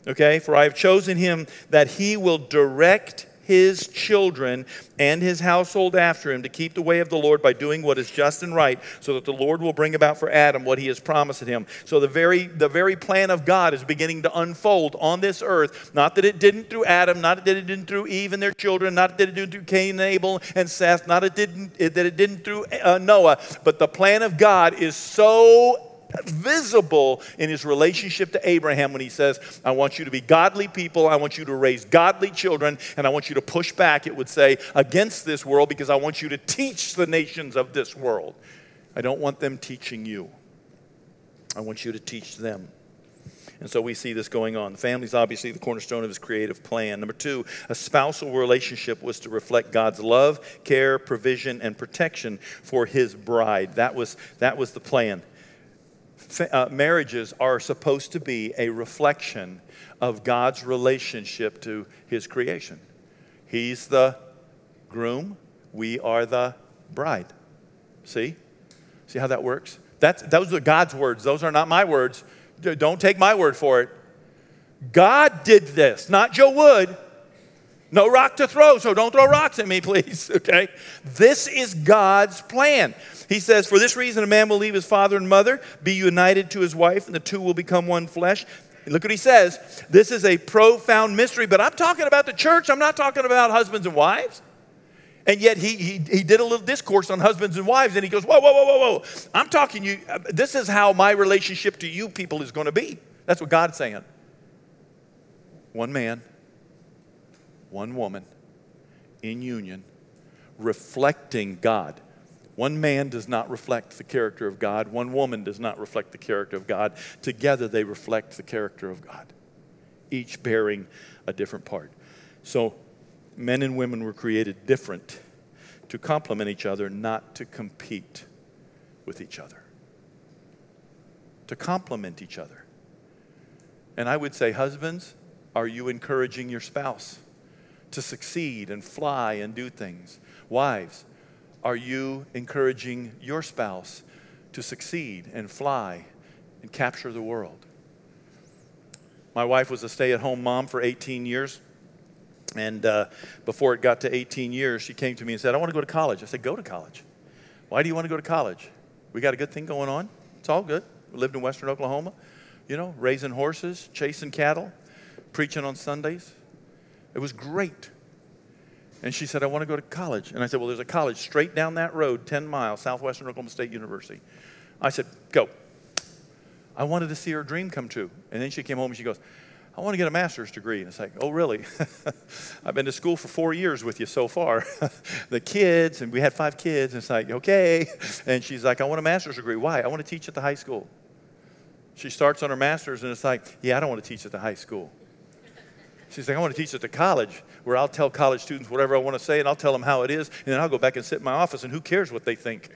Okay? 0.09 0.41
For 0.41 0.57
I 0.57 0.65
have 0.65 0.75
chosen 0.75 1.17
him 1.17 1.47
that 1.71 1.89
he 1.89 2.17
will 2.17 2.39
direct 2.39 3.29
his 3.47 3.87
children 3.89 4.67
and 4.99 5.23
his 5.23 5.41
household 5.41 5.95
after 5.95 6.33
him 6.33 6.43
to 6.43 6.49
keep 6.49 6.75
the 6.75 6.83
way 6.83 7.01
of 7.01 7.09
the 7.09 7.17
Lord 7.17 7.43
by 7.43 7.53
doing 7.53 7.83
what 7.83 7.99
is 7.99 8.11
just 8.11 8.43
and 8.43 8.55
right, 8.55 8.81
so 9.01 9.15
that 9.15 9.25
the 9.25 9.33
Lord 9.33 9.61
will 9.61 9.73
bring 9.73 9.95
about 9.95 10.19
for 10.19 10.31
Adam 10.31 10.65
what 10.65 10.79
he 10.79 10.89
has 10.89 10.99
promised 10.99 11.43
him. 11.43 11.67
So 11.85 12.01
the 12.01 12.09
very, 12.09 12.47
the 12.47 12.69
very 12.69 12.97
plan 12.97 13.31
of 13.31 13.45
God 13.45 13.75
is 13.75 13.85
beginning 13.85 14.23
to 14.23 14.39
unfold 14.39 14.97
on 14.99 15.21
this 15.21 15.43
earth. 15.45 15.95
Not 15.95 16.15
that 16.17 16.25
it 16.25 16.41
didn't 16.41 16.71
through 16.71 16.87
Adam, 16.87 17.21
not 17.21 17.45
that 17.45 17.57
it 17.57 17.67
didn't 17.67 17.87
through 17.87 18.09
Eve 18.09 18.33
and 18.33 18.43
their 18.43 18.53
children, 18.53 18.95
not 18.95 19.19
that 19.19 19.29
it 19.29 19.35
didn't 19.35 19.53
through 19.53 19.63
Cain 19.63 19.91
and 19.91 20.01
Abel 20.01 20.41
and 20.55 20.69
Seth, 20.69 21.07
not 21.07 21.21
that 21.21 21.39
it 21.39 21.47
didn't, 21.47 21.79
that 21.79 22.07
it 22.07 22.17
didn't 22.17 22.45
through 22.45 22.65
uh, 22.83 22.99
Noah, 22.99 23.39
but 23.65 23.79
the 23.79 23.89
plan 23.89 24.23
of 24.23 24.39
God 24.39 24.75
is 24.75 24.97
so 24.97 25.86
visible 26.25 27.23
in 27.39 27.51
his 27.51 27.65
relationship 27.65 28.33
to 28.33 28.49
Abraham 28.49 28.93
when 28.93 29.01
he 29.01 29.09
says, 29.09 29.61
I 29.65 29.73
want 29.73 29.99
you 29.99 30.05
to 30.05 30.11
be 30.11 30.21
godly 30.21 30.69
people, 30.69 31.09
I 31.09 31.17
want 31.17 31.39
you 31.39 31.45
to 31.45 31.55
raise 31.55 31.85
godly 31.85 32.31
children, 32.31 32.79
and 32.97 33.07
I 33.07 33.11
want 33.11 33.29
you 33.29 33.35
to 33.35 33.43
push 33.43 33.73
back, 33.73 34.07
it 34.07 34.17
would 34.17 34.29
say, 34.29 34.59
against 34.75 35.25
this 35.25 35.45
world 35.45 35.69
because 35.69 35.91
I 35.91 35.97
want 35.97 36.23
you 36.23 36.29
to 36.31 36.39
teach 36.39 36.95
the 36.95 37.07
nations 37.07 37.57
of 37.57 37.73
this 37.73 37.97
world. 37.97 38.35
I 38.95 39.01
don't 39.01 39.21
want 39.21 39.41
them 39.41 39.59
teaching 39.59 40.07
you, 40.07 40.31
I 41.55 41.61
want 41.61 41.85
you 41.85 41.93
to 41.93 42.01
teach 42.01 42.37
them. 42.37 42.69
And 43.59 43.71
so 43.71 43.81
we 43.81 43.95
see 43.95 44.13
this 44.13 44.29
going 44.29 44.55
on. 44.55 44.73
The 44.73 44.79
family 44.79 45.07
is 45.07 45.15
obviously 45.15 45.51
the 45.51 45.59
cornerstone 45.59 46.05
of 46.05 46.11
his 46.11 46.19
creative 46.19 46.63
plan. 46.63 47.01
Number 47.01 47.15
two, 47.15 47.47
a 47.71 47.75
spousal 47.75 48.31
relationship 48.33 49.03
was 49.03 49.19
to 49.21 49.31
reflect 49.31 49.73
God's 49.73 49.99
love, 49.99 50.61
care, 50.63 50.99
provision, 50.99 51.63
and 51.63 51.77
protection 51.77 52.37
for 52.37 52.85
his 52.85 53.15
bride. 53.15 53.73
That 53.77 53.95
was, 53.95 54.19
that 54.41 54.59
was 54.59 54.73
the 54.73 54.81
plan 54.81 55.23
uh, 56.41 56.69
marriages 56.71 57.35
are 57.41 57.61
supposed 57.61 58.13
to 58.13 58.21
be 58.21 58.53
a 58.59 58.69
reflection 58.69 59.61
of 60.01 60.25
God's 60.25 60.65
relationship 60.65 61.61
to 61.63 61.87
his 62.07 62.27
creation. 62.27 62.81
He's 63.47 63.87
the 63.87 64.17
groom, 64.89 65.37
we 65.73 65.99
are 66.01 66.27
the 66.27 66.55
bride. 66.95 67.27
See? 68.05 68.37
See 69.07 69.19
how 69.19 69.27
that 69.29 69.43
works? 69.43 69.79
That's, 70.01 70.23
those 70.23 70.53
are 70.53 70.61
God's 70.61 70.95
words. 70.95 71.25
Those 71.25 71.43
are 71.43 71.53
not 71.53 71.69
my 71.69 71.85
words. 71.85 72.25
Don't 72.61 73.01
take 73.01 73.19
my 73.19 73.35
word 73.35 73.57
for 73.57 73.81
it. 73.81 73.91
God 74.93 75.45
did 75.45 75.69
this, 75.69 76.09
not 76.11 76.33
Joe 76.33 76.51
Wood. 76.51 76.97
No 77.91 78.09
rock 78.09 78.37
to 78.37 78.49
throw, 78.49 78.79
so 78.79 78.95
don't 78.95 79.13
throw 79.13 79.27
rocks 79.27 79.59
at 79.59 79.69
me, 79.69 79.81
please. 79.83 80.31
Okay? 80.31 80.69
This 81.05 81.47
is 81.47 81.75
God's 81.75 82.43
plan. 82.43 82.95
He 83.29 83.41
says, 83.41 83.67
For 83.67 83.79
this 83.79 83.97
reason, 83.97 84.25
a 84.25 84.27
man 84.27 84.49
will 84.49 84.59
leave 84.59 84.75
his 84.75 84.87
father 84.87 85.17
and 85.17 85.29
mother, 85.29 85.61
be 85.83 85.95
united 85.95 86.51
to 86.53 86.61
his 86.61 86.75
wife, 86.75 87.07
and 87.07 87.15
the 87.15 87.21
two 87.21 87.41
will 87.41 87.55
become 87.55 87.87
one 87.87 88.07
flesh. 88.07 88.45
Look 88.87 89.03
what 89.03 89.11
he 89.11 89.17
says. 89.17 89.85
This 89.91 90.13
is 90.13 90.25
a 90.25 90.39
profound 90.39 91.17
mystery, 91.17 91.47
but 91.47 91.61
I'm 91.61 91.73
talking 91.73 92.07
about 92.07 92.27
the 92.27 92.33
church. 92.33 92.71
I'm 92.71 92.79
not 92.79 92.97
talking 92.97 93.25
about 93.25 93.51
husbands 93.51 93.87
and 93.87 93.97
wives. 93.97 94.43
And 95.27 95.41
yet 95.41 95.57
he, 95.57 95.77
he, 95.77 95.99
he 95.99 96.23
did 96.23 96.39
a 96.39 96.45
little 96.45 96.65
discourse 96.65 97.11
on 97.11 97.19
husbands 97.19 97.57
and 97.57 97.67
wives, 97.67 97.97
and 97.97 98.05
he 98.05 98.09
goes, 98.09 98.25
Whoa, 98.25 98.39
whoa, 98.39 98.53
whoa, 98.53 98.65
whoa, 98.65 98.99
whoa. 98.99 99.05
I'm 99.35 99.49
talking 99.49 99.83
you. 99.83 99.99
This 100.31 100.55
is 100.55 100.69
how 100.69 100.93
my 100.93 101.11
relationship 101.11 101.79
to 101.79 101.89
you 101.89 102.09
people 102.09 102.43
is 102.43 102.53
going 102.53 102.67
to 102.67 102.73
be. 102.73 102.99
That's 103.27 103.41
what 103.41 103.51
God's 103.51 103.77
saying. 103.77 104.05
One 105.73 105.93
man, 105.93 106.23
one 107.71 107.97
woman 107.97 108.25
in 109.23 109.43
union, 109.43 109.85
reflecting 110.59 111.59
God. 111.61 112.01
One 112.55 112.81
man 112.81 113.11
does 113.11 113.29
not 113.29 113.51
reflect 113.51 113.99
the 113.99 114.05
character 114.05 114.47
of 114.47 114.59
God. 114.59 114.89
One 114.89 115.13
woman 115.13 115.45
does 115.45 115.61
not 115.61 115.79
reflect 115.79 116.13
the 116.13 116.19
character 116.19 116.57
of 116.57 116.67
God. 116.67 116.97
Together 117.21 117.69
they 117.69 117.85
reflect 117.85 118.37
the 118.37 118.43
character 118.43 118.91
of 118.91 119.07
God, 119.07 119.27
each 120.11 120.43
bearing 120.43 120.87
a 121.27 121.33
different 121.33 121.65
part. 121.65 121.93
So 122.43 122.75
men 123.37 123.63
and 123.63 123.77
women 123.77 124.03
were 124.03 124.15
created 124.15 124.67
different 124.67 125.21
to 125.89 125.99
complement 125.99 126.49
each 126.49 126.67
other, 126.67 126.89
not 126.89 127.35
to 127.37 127.45
compete 127.45 128.25
with 129.05 129.21
each 129.21 129.39
other. 129.39 129.63
To 131.49 131.57
complement 131.57 132.23
each 132.23 132.39
other. 132.39 132.65
And 133.97 134.09
I 134.09 134.17
would 134.17 134.35
say, 134.35 134.53
husbands, 134.53 135.15
are 135.55 135.67
you 135.67 135.89
encouraging 135.89 136.49
your 136.49 136.61
spouse 136.61 137.19
to 137.93 138.03
succeed 138.03 138.71
and 138.71 138.83
fly 138.83 139.35
and 139.35 139.55
do 139.55 139.71
things? 139.71 140.19
Wives, 140.49 141.05
are 141.65 141.77
you 141.77 142.27
encouraging 142.35 143.13
your 143.21 143.43
spouse 143.43 144.03
to 144.53 144.63
succeed 144.63 145.31
and 145.33 145.51
fly 145.51 146.05
and 146.63 146.73
capture 146.73 147.13
the 147.13 147.23
world? 147.23 147.67
My 149.35 149.45
wife 149.45 149.71
was 149.71 149.83
a 149.83 149.89
stay 149.89 150.13
at 150.13 150.21
home 150.21 150.43
mom 150.43 150.67
for 150.67 150.81
18 150.81 151.27
years. 151.27 151.61
And 152.55 152.87
uh, 152.87 153.07
before 153.45 153.75
it 153.75 153.83
got 153.83 154.01
to 154.03 154.15
18 154.15 154.53
years, 154.53 154.81
she 154.81 154.95
came 154.95 155.15
to 155.17 155.25
me 155.25 155.35
and 155.35 155.41
said, 155.41 155.55
I 155.55 155.59
want 155.59 155.69
to 155.69 155.75
go 155.75 155.81
to 155.81 155.87
college. 155.87 156.23
I 156.23 156.27
said, 156.27 156.43
Go 156.43 156.57
to 156.57 156.63
college. 156.63 157.05
Why 157.69 157.83
do 157.83 157.89
you 157.89 157.95
want 157.95 158.05
to 158.05 158.09
go 158.09 158.17
to 158.17 158.23
college? 158.23 158.71
We 159.13 159.21
got 159.21 159.35
a 159.35 159.37
good 159.37 159.51
thing 159.51 159.67
going 159.67 159.89
on. 159.89 160.09
It's 160.39 160.49
all 160.49 160.63
good. 160.63 160.85
We 161.13 161.19
lived 161.19 161.35
in 161.35 161.43
Western 161.43 161.69
Oklahoma, 161.69 162.13
you 162.69 162.77
know, 162.77 162.95
raising 162.99 163.31
horses, 163.31 163.91
chasing 163.93 164.31
cattle, 164.31 164.73
preaching 165.33 165.65
on 165.65 165.75
Sundays. 165.75 166.33
It 167.17 167.21
was 167.21 167.33
great. 167.33 167.91
And 169.03 169.15
she 169.15 169.25
said, 169.25 169.43
I 169.43 169.47
want 169.47 169.63
to 169.63 169.67
go 169.67 169.75
to 169.75 169.81
college. 169.81 170.33
And 170.33 170.45
I 170.45 170.47
said, 170.47 170.61
Well, 170.61 170.69
there's 170.69 170.81
a 170.81 170.85
college 170.85 171.17
straight 171.17 171.55
down 171.55 171.75
that 171.77 171.95
road, 171.95 172.27
10 172.27 172.47
miles, 172.47 172.83
Southwestern 172.83 173.27
Oklahoma 173.27 173.49
State 173.49 173.73
University. 173.73 174.21
I 174.83 174.91
said, 174.91 175.07
Go. 175.33 175.49
I 176.77 176.85
wanted 176.85 177.09
to 177.09 177.17
see 177.17 177.31
her 177.31 177.43
dream 177.43 177.71
come 177.71 177.89
true. 177.89 178.11
And 178.31 178.43
then 178.43 178.51
she 178.51 178.63
came 178.63 178.77
home 178.77 178.91
and 178.91 178.97
she 178.97 179.03
goes, 179.03 179.19
I 179.79 179.81
want 179.81 179.95
to 179.95 179.97
get 179.97 180.09
a 180.09 180.11
master's 180.11 180.51
degree. 180.51 180.81
And 180.81 180.89
it's 180.89 180.99
like, 180.99 181.13
oh, 181.21 181.31
really? 181.31 181.65
I've 182.65 182.75
been 182.75 182.85
to 182.85 182.93
school 182.93 183.17
for 183.17 183.29
four 183.29 183.55
years 183.55 183.83
with 183.83 183.99
you 183.99 184.05
so 184.05 184.29
far. 184.29 184.67
the 185.31 185.41
kids, 185.41 186.03
and 186.03 186.13
we 186.13 186.21
had 186.21 186.35
five 186.35 186.59
kids, 186.59 186.93
and 186.93 187.01
it's 187.01 187.09
like, 187.09 187.31
okay. 187.31 187.87
And 188.27 188.45
she's 188.45 188.65
like, 188.65 188.83
I 188.83 188.85
want 188.85 188.99
a 188.99 189.03
master's 189.03 189.37
degree. 189.37 189.57
Why? 189.57 189.81
I 189.81 189.87
want 189.87 190.05
to 190.05 190.09
teach 190.09 190.29
at 190.29 190.35
the 190.35 190.41
high 190.43 190.55
school. 190.55 190.87
She 191.95 192.11
starts 192.11 192.43
on 192.43 192.51
her 192.51 192.57
master's, 192.57 193.03
and 193.03 193.13
it's 193.13 193.25
like, 193.25 193.43
yeah, 193.63 193.77
I 193.79 193.81
don't 193.81 193.89
want 193.89 194.03
to 194.03 194.09
teach 194.09 194.27
at 194.27 194.33
the 194.33 194.39
high 194.39 194.55
school. 194.55 194.91
She's 196.17 196.29
like, 196.29 196.39
I 196.39 196.41
want 196.41 196.57
to 196.57 196.59
teach 196.59 196.73
at 196.73 196.81
the 196.81 196.89
college 196.89 197.43
where 197.65 197.77
I'll 197.77 197.89
tell 197.89 198.09
college 198.09 198.41
students 198.41 198.71
whatever 198.71 198.97
I 198.97 198.99
want 198.99 199.19
to 199.19 199.23
say 199.23 199.39
and 199.39 199.47
I'll 199.47 199.55
tell 199.55 199.73
them 199.73 199.83
how 199.83 200.01
it 200.01 200.11
is, 200.11 200.31
and 200.47 200.55
then 200.55 200.59
I'll 200.59 200.69
go 200.71 200.79
back 200.79 200.97
and 200.97 201.05
sit 201.05 201.19
in 201.19 201.25
my 201.25 201.33
office, 201.33 201.63
and 201.63 201.71
who 201.71 201.79
cares 201.79 202.11
what 202.11 202.25
they 202.25 202.35
think? 202.35 202.71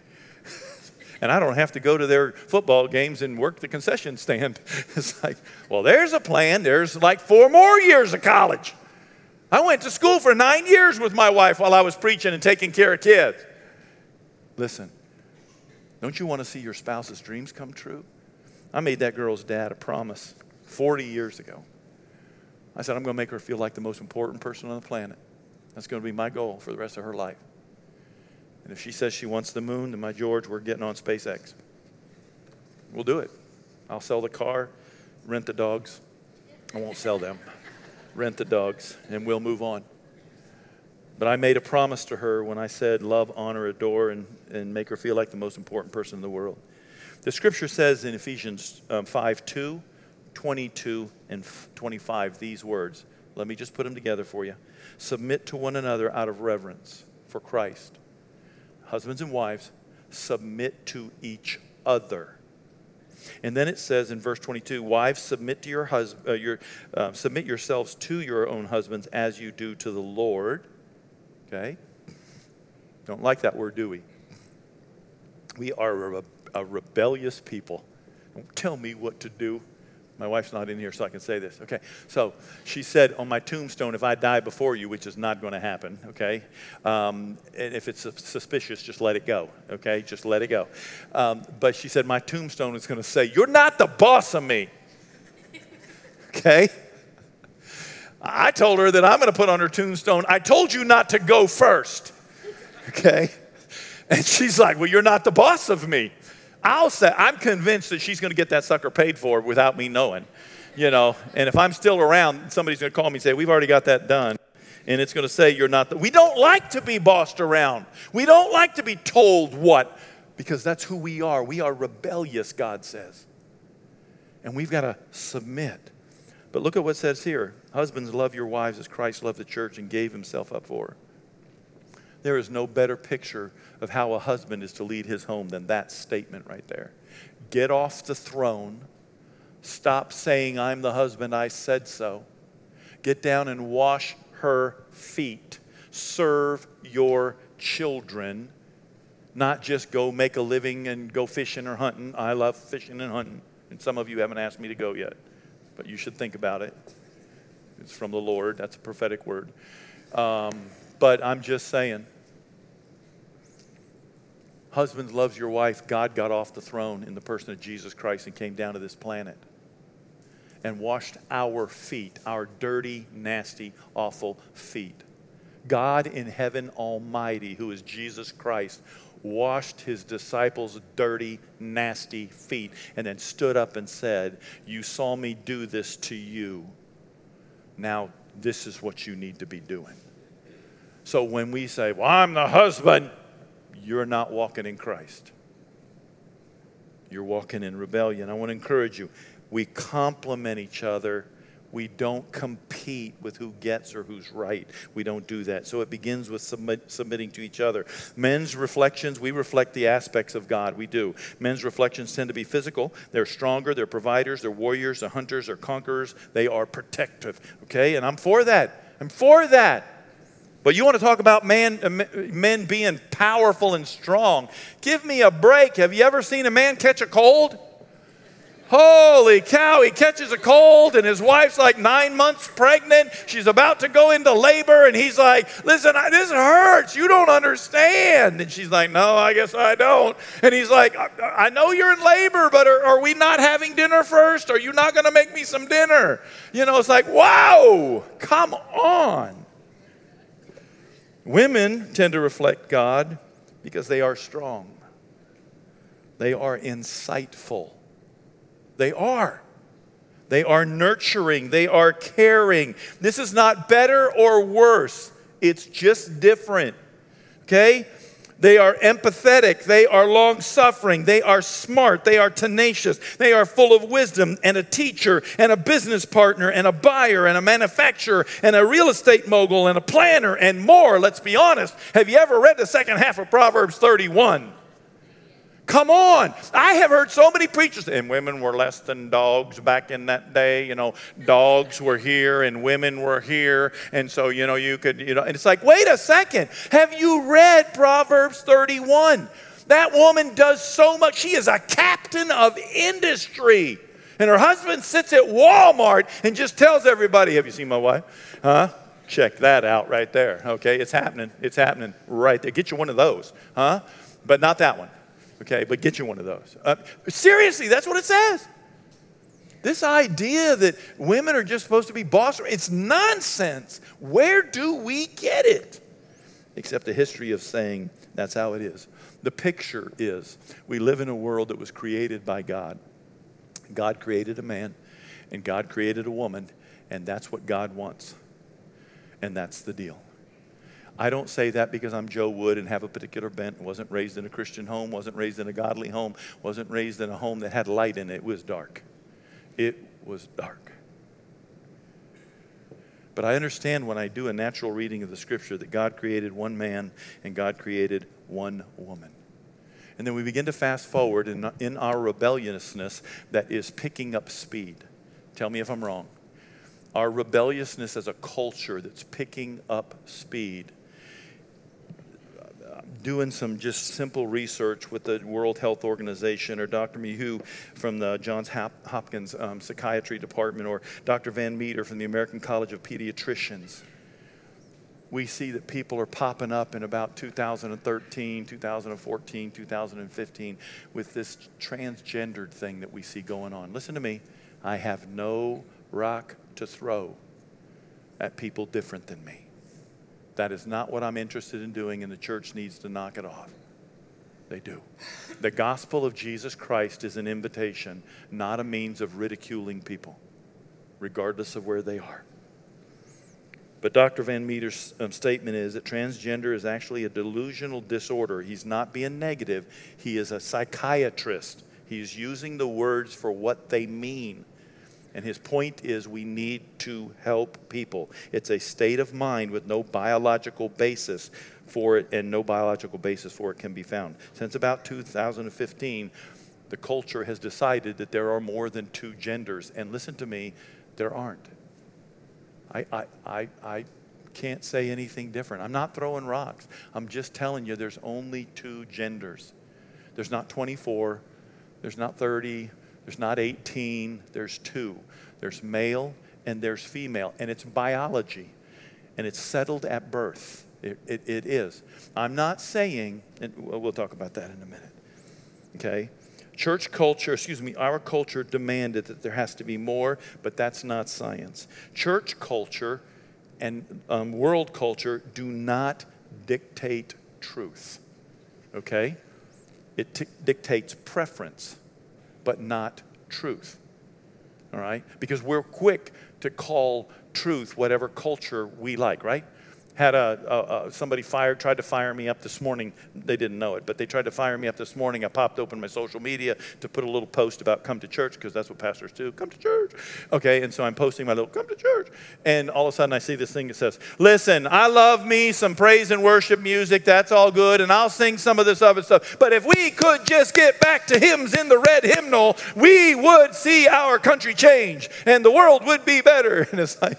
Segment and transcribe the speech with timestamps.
[1.22, 4.60] and I don't have to go to their football games and work the concession stand.
[4.94, 5.38] It's like,
[5.70, 6.62] well, there's a plan.
[6.62, 8.74] There's like four more years of college.
[9.50, 12.42] I went to school for nine years with my wife while I was preaching and
[12.42, 13.38] taking care of kids.
[14.58, 14.90] Listen,
[16.02, 18.04] don't you want to see your spouse's dreams come true?
[18.74, 20.34] I made that girl's dad a promise
[20.66, 21.64] 40 years ago.
[22.76, 24.86] I said, I'm going to make her feel like the most important person on the
[24.86, 25.18] planet.
[25.74, 27.38] That's going to be my goal for the rest of her life.
[28.64, 31.54] And if she says she wants the moon, then my George, we're getting on SpaceX.
[32.92, 33.30] We'll do it.
[33.88, 34.68] I'll sell the car,
[35.26, 36.00] rent the dogs.
[36.74, 37.38] I won't sell them.
[38.14, 39.82] rent the dogs, and we'll move on.
[41.18, 44.72] But I made a promise to her when I said, love, honor, adore, and, and
[44.72, 46.58] make her feel like the most important person in the world.
[47.22, 49.82] The scripture says in Ephesians um, 5 2,
[50.34, 53.04] 22 and 25 these words.
[53.34, 54.54] Let me just put them together for you.
[54.98, 57.98] Submit to one another out of reverence for Christ.
[58.84, 59.70] Husbands and wives,
[60.10, 62.36] submit to each other.
[63.42, 66.58] And then it says in verse 22, wives submit to your husband, uh, your,
[66.94, 70.66] uh, submit yourselves to your own husbands as you do to the Lord.
[71.46, 71.76] Okay?
[73.06, 74.02] Don't like that word, do we?
[75.58, 77.84] We are a, a rebellious people.
[78.34, 79.60] Don't tell me what to do.
[80.20, 81.58] My wife's not in here, so I can say this.
[81.62, 81.78] Okay.
[82.06, 85.54] So she said on my tombstone, if I die before you, which is not going
[85.54, 86.42] to happen, okay?
[86.84, 90.02] Um, and if it's suspicious, just let it go, okay?
[90.02, 90.68] Just let it go.
[91.14, 94.42] Um, but she said, my tombstone is going to say, You're not the boss of
[94.42, 94.68] me.
[96.28, 96.68] okay?
[98.20, 101.08] I told her that I'm going to put on her tombstone, I told you not
[101.10, 102.12] to go first.
[102.90, 103.30] Okay?
[104.10, 106.12] And she's like, Well, you're not the boss of me.
[106.62, 109.88] I'll say, I'm convinced that she's going to get that sucker paid for without me
[109.88, 110.26] knowing,
[110.76, 111.16] you know.
[111.34, 113.86] And if I'm still around, somebody's going to call me and say, We've already got
[113.86, 114.36] that done.
[114.86, 115.96] And it's going to say, You're not the.
[115.96, 117.86] We don't like to be bossed around.
[118.12, 119.98] We don't like to be told what,
[120.36, 121.42] because that's who we are.
[121.42, 123.26] We are rebellious, God says.
[124.44, 125.90] And we've got to submit.
[126.52, 129.44] But look at what it says here Husbands, love your wives as Christ loved the
[129.44, 130.96] church and gave himself up for her.
[132.22, 135.66] There is no better picture of how a husband is to lead his home than
[135.68, 136.92] that statement right there.
[137.50, 138.82] Get off the throne.
[139.62, 142.24] Stop saying, I'm the husband, I said so.
[143.02, 145.58] Get down and wash her feet.
[145.90, 148.48] Serve your children,
[149.34, 152.14] not just go make a living and go fishing or hunting.
[152.16, 153.42] I love fishing and hunting.
[153.70, 155.14] And some of you haven't asked me to go yet,
[155.76, 156.74] but you should think about it.
[157.80, 159.52] It's from the Lord, that's a prophetic word.
[160.14, 160.60] Um,
[161.00, 162.06] but I'm just saying,
[164.70, 165.88] Husbands, loves your wife.
[165.88, 168.78] God got off the throne in the person of Jesus Christ and came down to
[168.78, 169.36] this planet
[170.62, 174.94] and washed our feet, our dirty, nasty, awful feet.
[175.66, 178.80] God in heaven Almighty, who is Jesus Christ,
[179.22, 185.34] washed his disciples' dirty, nasty feet and then stood up and said, You saw me
[185.34, 186.64] do this to you.
[187.76, 188.10] Now,
[188.40, 189.96] this is what you need to be doing.
[191.10, 193.10] So when we say, Well, I'm the husband,
[193.82, 195.32] you're not walking in Christ.
[197.10, 198.30] You're walking in rebellion.
[198.30, 199.10] I want to encourage you.
[199.50, 201.26] We complement each other.
[201.72, 204.70] We don't compete with who gets or who's right.
[204.94, 205.66] We don't do that.
[205.66, 207.86] So it begins with submit, submitting to each other.
[208.14, 210.76] Men's reflections, we reflect the aspects of God.
[210.76, 211.16] We do.
[211.40, 212.94] Men's reflections tend to be physical.
[213.10, 217.40] They're stronger, they're providers, they're warriors, they're hunters, they're conquerors, they are protective.
[217.64, 217.96] Okay?
[217.96, 218.94] And I'm for that.
[219.00, 219.99] I'm for that.
[220.62, 224.48] But you want to talk about man, uh, men being powerful and strong.
[224.82, 225.76] Give me a break.
[225.76, 227.58] Have you ever seen a man catch a cold?
[228.70, 233.10] Holy cow, he catches a cold, and his wife's like nine months pregnant.
[233.26, 236.94] She's about to go into labor, and he's like, Listen, this hurts.
[236.94, 238.40] You don't understand.
[238.40, 240.16] And she's like, No, I guess I don't.
[240.44, 243.74] And he's like, I, I know you're in labor, but are, are we not having
[243.74, 244.50] dinner first?
[244.50, 246.20] Are you not going to make me some dinner?
[246.52, 249.39] You know, it's like, Wow, come on.
[251.24, 253.18] Women tend to reflect God
[253.62, 254.72] because they are strong,
[256.18, 257.72] they are insightful.
[258.76, 259.42] They are.
[260.30, 261.50] They are nurturing.
[261.50, 262.76] They are caring.
[262.98, 265.10] This is not better or worse.
[265.42, 266.76] It's just different.
[267.42, 267.86] Okay?
[268.40, 269.64] They are empathetic.
[269.64, 271.04] They are long suffering.
[271.04, 272.04] They are smart.
[272.04, 272.98] They are tenacious.
[273.18, 277.26] They are full of wisdom and a teacher and a business partner and a buyer
[277.26, 280.98] and a manufacturer and a real estate mogul and a planner and more.
[280.98, 281.74] Let's be honest.
[281.94, 284.52] Have you ever read the second half of Proverbs 31?
[285.70, 286.34] Come on.
[286.52, 290.34] I have heard so many preachers, and women were less than dogs back in that
[290.34, 290.66] day.
[290.66, 293.72] You know, dogs were here and women were here.
[293.92, 296.48] And so, you know, you could, you know, and it's like, wait a second.
[296.72, 299.28] Have you read Proverbs 31?
[299.68, 301.16] That woman does so much.
[301.16, 303.78] She is a captain of industry.
[304.18, 308.40] And her husband sits at Walmart and just tells everybody, Have you seen my wife?
[308.42, 308.70] Huh?
[309.06, 310.42] Check that out right there.
[310.44, 311.30] Okay, it's happening.
[311.40, 312.50] It's happening right there.
[312.50, 313.82] Get you one of those, huh?
[314.26, 314.88] But not that one
[315.42, 315.64] okay?
[315.64, 316.56] But get you one of those.
[316.64, 316.76] Uh,
[317.08, 318.46] seriously, that's what it says.
[319.62, 323.80] This idea that women are just supposed to be boss, it's nonsense.
[323.98, 325.80] Where do we get it?
[326.56, 328.88] Except the history of saying that's how it is.
[329.22, 332.78] The picture is we live in a world that was created by God.
[333.74, 334.74] God created a man,
[335.30, 336.48] and God created a woman,
[336.88, 338.14] and that's what God wants.
[339.22, 340.00] And that's the deal.
[341.00, 344.18] I don't say that because I'm Joe Wood and have a particular bent, wasn't raised
[344.18, 347.40] in a Christian home, wasn't raised in a godly home, wasn't raised in a home
[347.40, 348.16] that had light in it.
[348.16, 348.82] It was dark.
[349.56, 350.72] It was dark.
[353.14, 356.32] But I understand when I do a natural reading of the scripture that God created
[356.32, 356.92] one man
[357.24, 359.10] and God created one woman.
[359.96, 364.28] And then we begin to fast forward in, in our rebelliousness that is picking up
[364.28, 364.76] speed.
[365.34, 366.08] Tell me if I'm wrong.
[366.94, 370.72] Our rebelliousness as a culture that's picking up speed
[373.02, 376.98] doing some just simple research with the World Health Organization or Dr.
[376.98, 381.30] McHugh from the Johns Hopkins um, Psychiatry Department or Dr.
[381.30, 383.82] Van Meter from the American College of Pediatricians,
[385.10, 390.58] we see that people are popping up in about 2013, 2014, 2015
[390.94, 393.72] with this transgendered thing that we see going on.
[393.72, 394.20] Listen to me.
[394.62, 397.16] I have no rock to throw
[398.20, 399.49] at people different than me.
[400.40, 403.26] That is not what I'm interested in doing, and the church needs to knock it
[403.26, 403.50] off.
[404.48, 404.80] They do.
[405.42, 410.18] The gospel of Jesus Christ is an invitation, not a means of ridiculing people,
[410.98, 412.24] regardless of where they are.
[413.82, 414.22] But Dr.
[414.22, 418.40] Van Meter's um, statement is that transgender is actually a delusional disorder.
[418.40, 419.66] He's not being negative,
[419.98, 421.64] he is a psychiatrist.
[421.86, 424.46] He's using the words for what they mean.
[425.14, 428.10] And his point is we need to help people.
[428.32, 431.30] It's a state of mind with no biological basis
[431.66, 434.16] for it, and no biological basis for it can be found.
[434.34, 436.10] Since about 2015,
[436.68, 439.70] the culture has decided that there are more than two genders.
[439.70, 440.54] And listen to me,
[440.96, 441.48] there aren't.
[442.72, 443.84] I, I, I, I
[444.34, 445.62] can't say anything different.
[445.62, 446.68] I'm not throwing rocks.
[446.94, 449.52] I'm just telling you there's only two genders.
[450.14, 451.20] There's not 24,
[451.82, 452.70] there's not 30,
[453.04, 454.98] there's not 18, there's two.
[455.40, 456.14] There's male
[456.46, 458.50] and there's female, and it's biology,
[459.18, 460.66] and it's settled at birth.
[460.82, 461.82] It, it, it is.
[462.16, 464.92] I'm not saying, and we'll talk about that in a minute,
[465.76, 466.08] okay?
[466.56, 470.84] Church culture, excuse me, our culture demanded that there has to be more, but that's
[470.84, 471.68] not science.
[471.94, 473.02] Church culture
[473.60, 476.04] and um, world culture do not
[476.46, 477.98] dictate truth,
[478.74, 479.16] okay?
[479.96, 481.76] It t- dictates preference
[482.44, 483.78] but not truth.
[484.72, 485.04] All right?
[485.18, 489.44] Because we're quick to call truth whatever culture we like, right?
[490.00, 492.90] Had a, a, a, somebody fired tried to fire me up this morning.
[493.14, 495.26] They didn't know it but they tried to fire me up this morning.
[495.26, 498.32] I popped open my social media to put a little post about come to church
[498.34, 499.92] because that's what pastors do come to church.
[500.32, 502.08] Okay and so i'm posting my little come to church.
[502.46, 505.52] And all of a sudden i see this thing that says listen i love me
[505.52, 507.04] some praise and worship music.
[507.04, 509.36] That's all good and i'll sing some of this other stuff.
[509.38, 513.54] But if we could just get back to hymns in the red hymnal we would
[513.54, 516.66] see our country change and the world would be better.
[516.70, 517.18] And it's like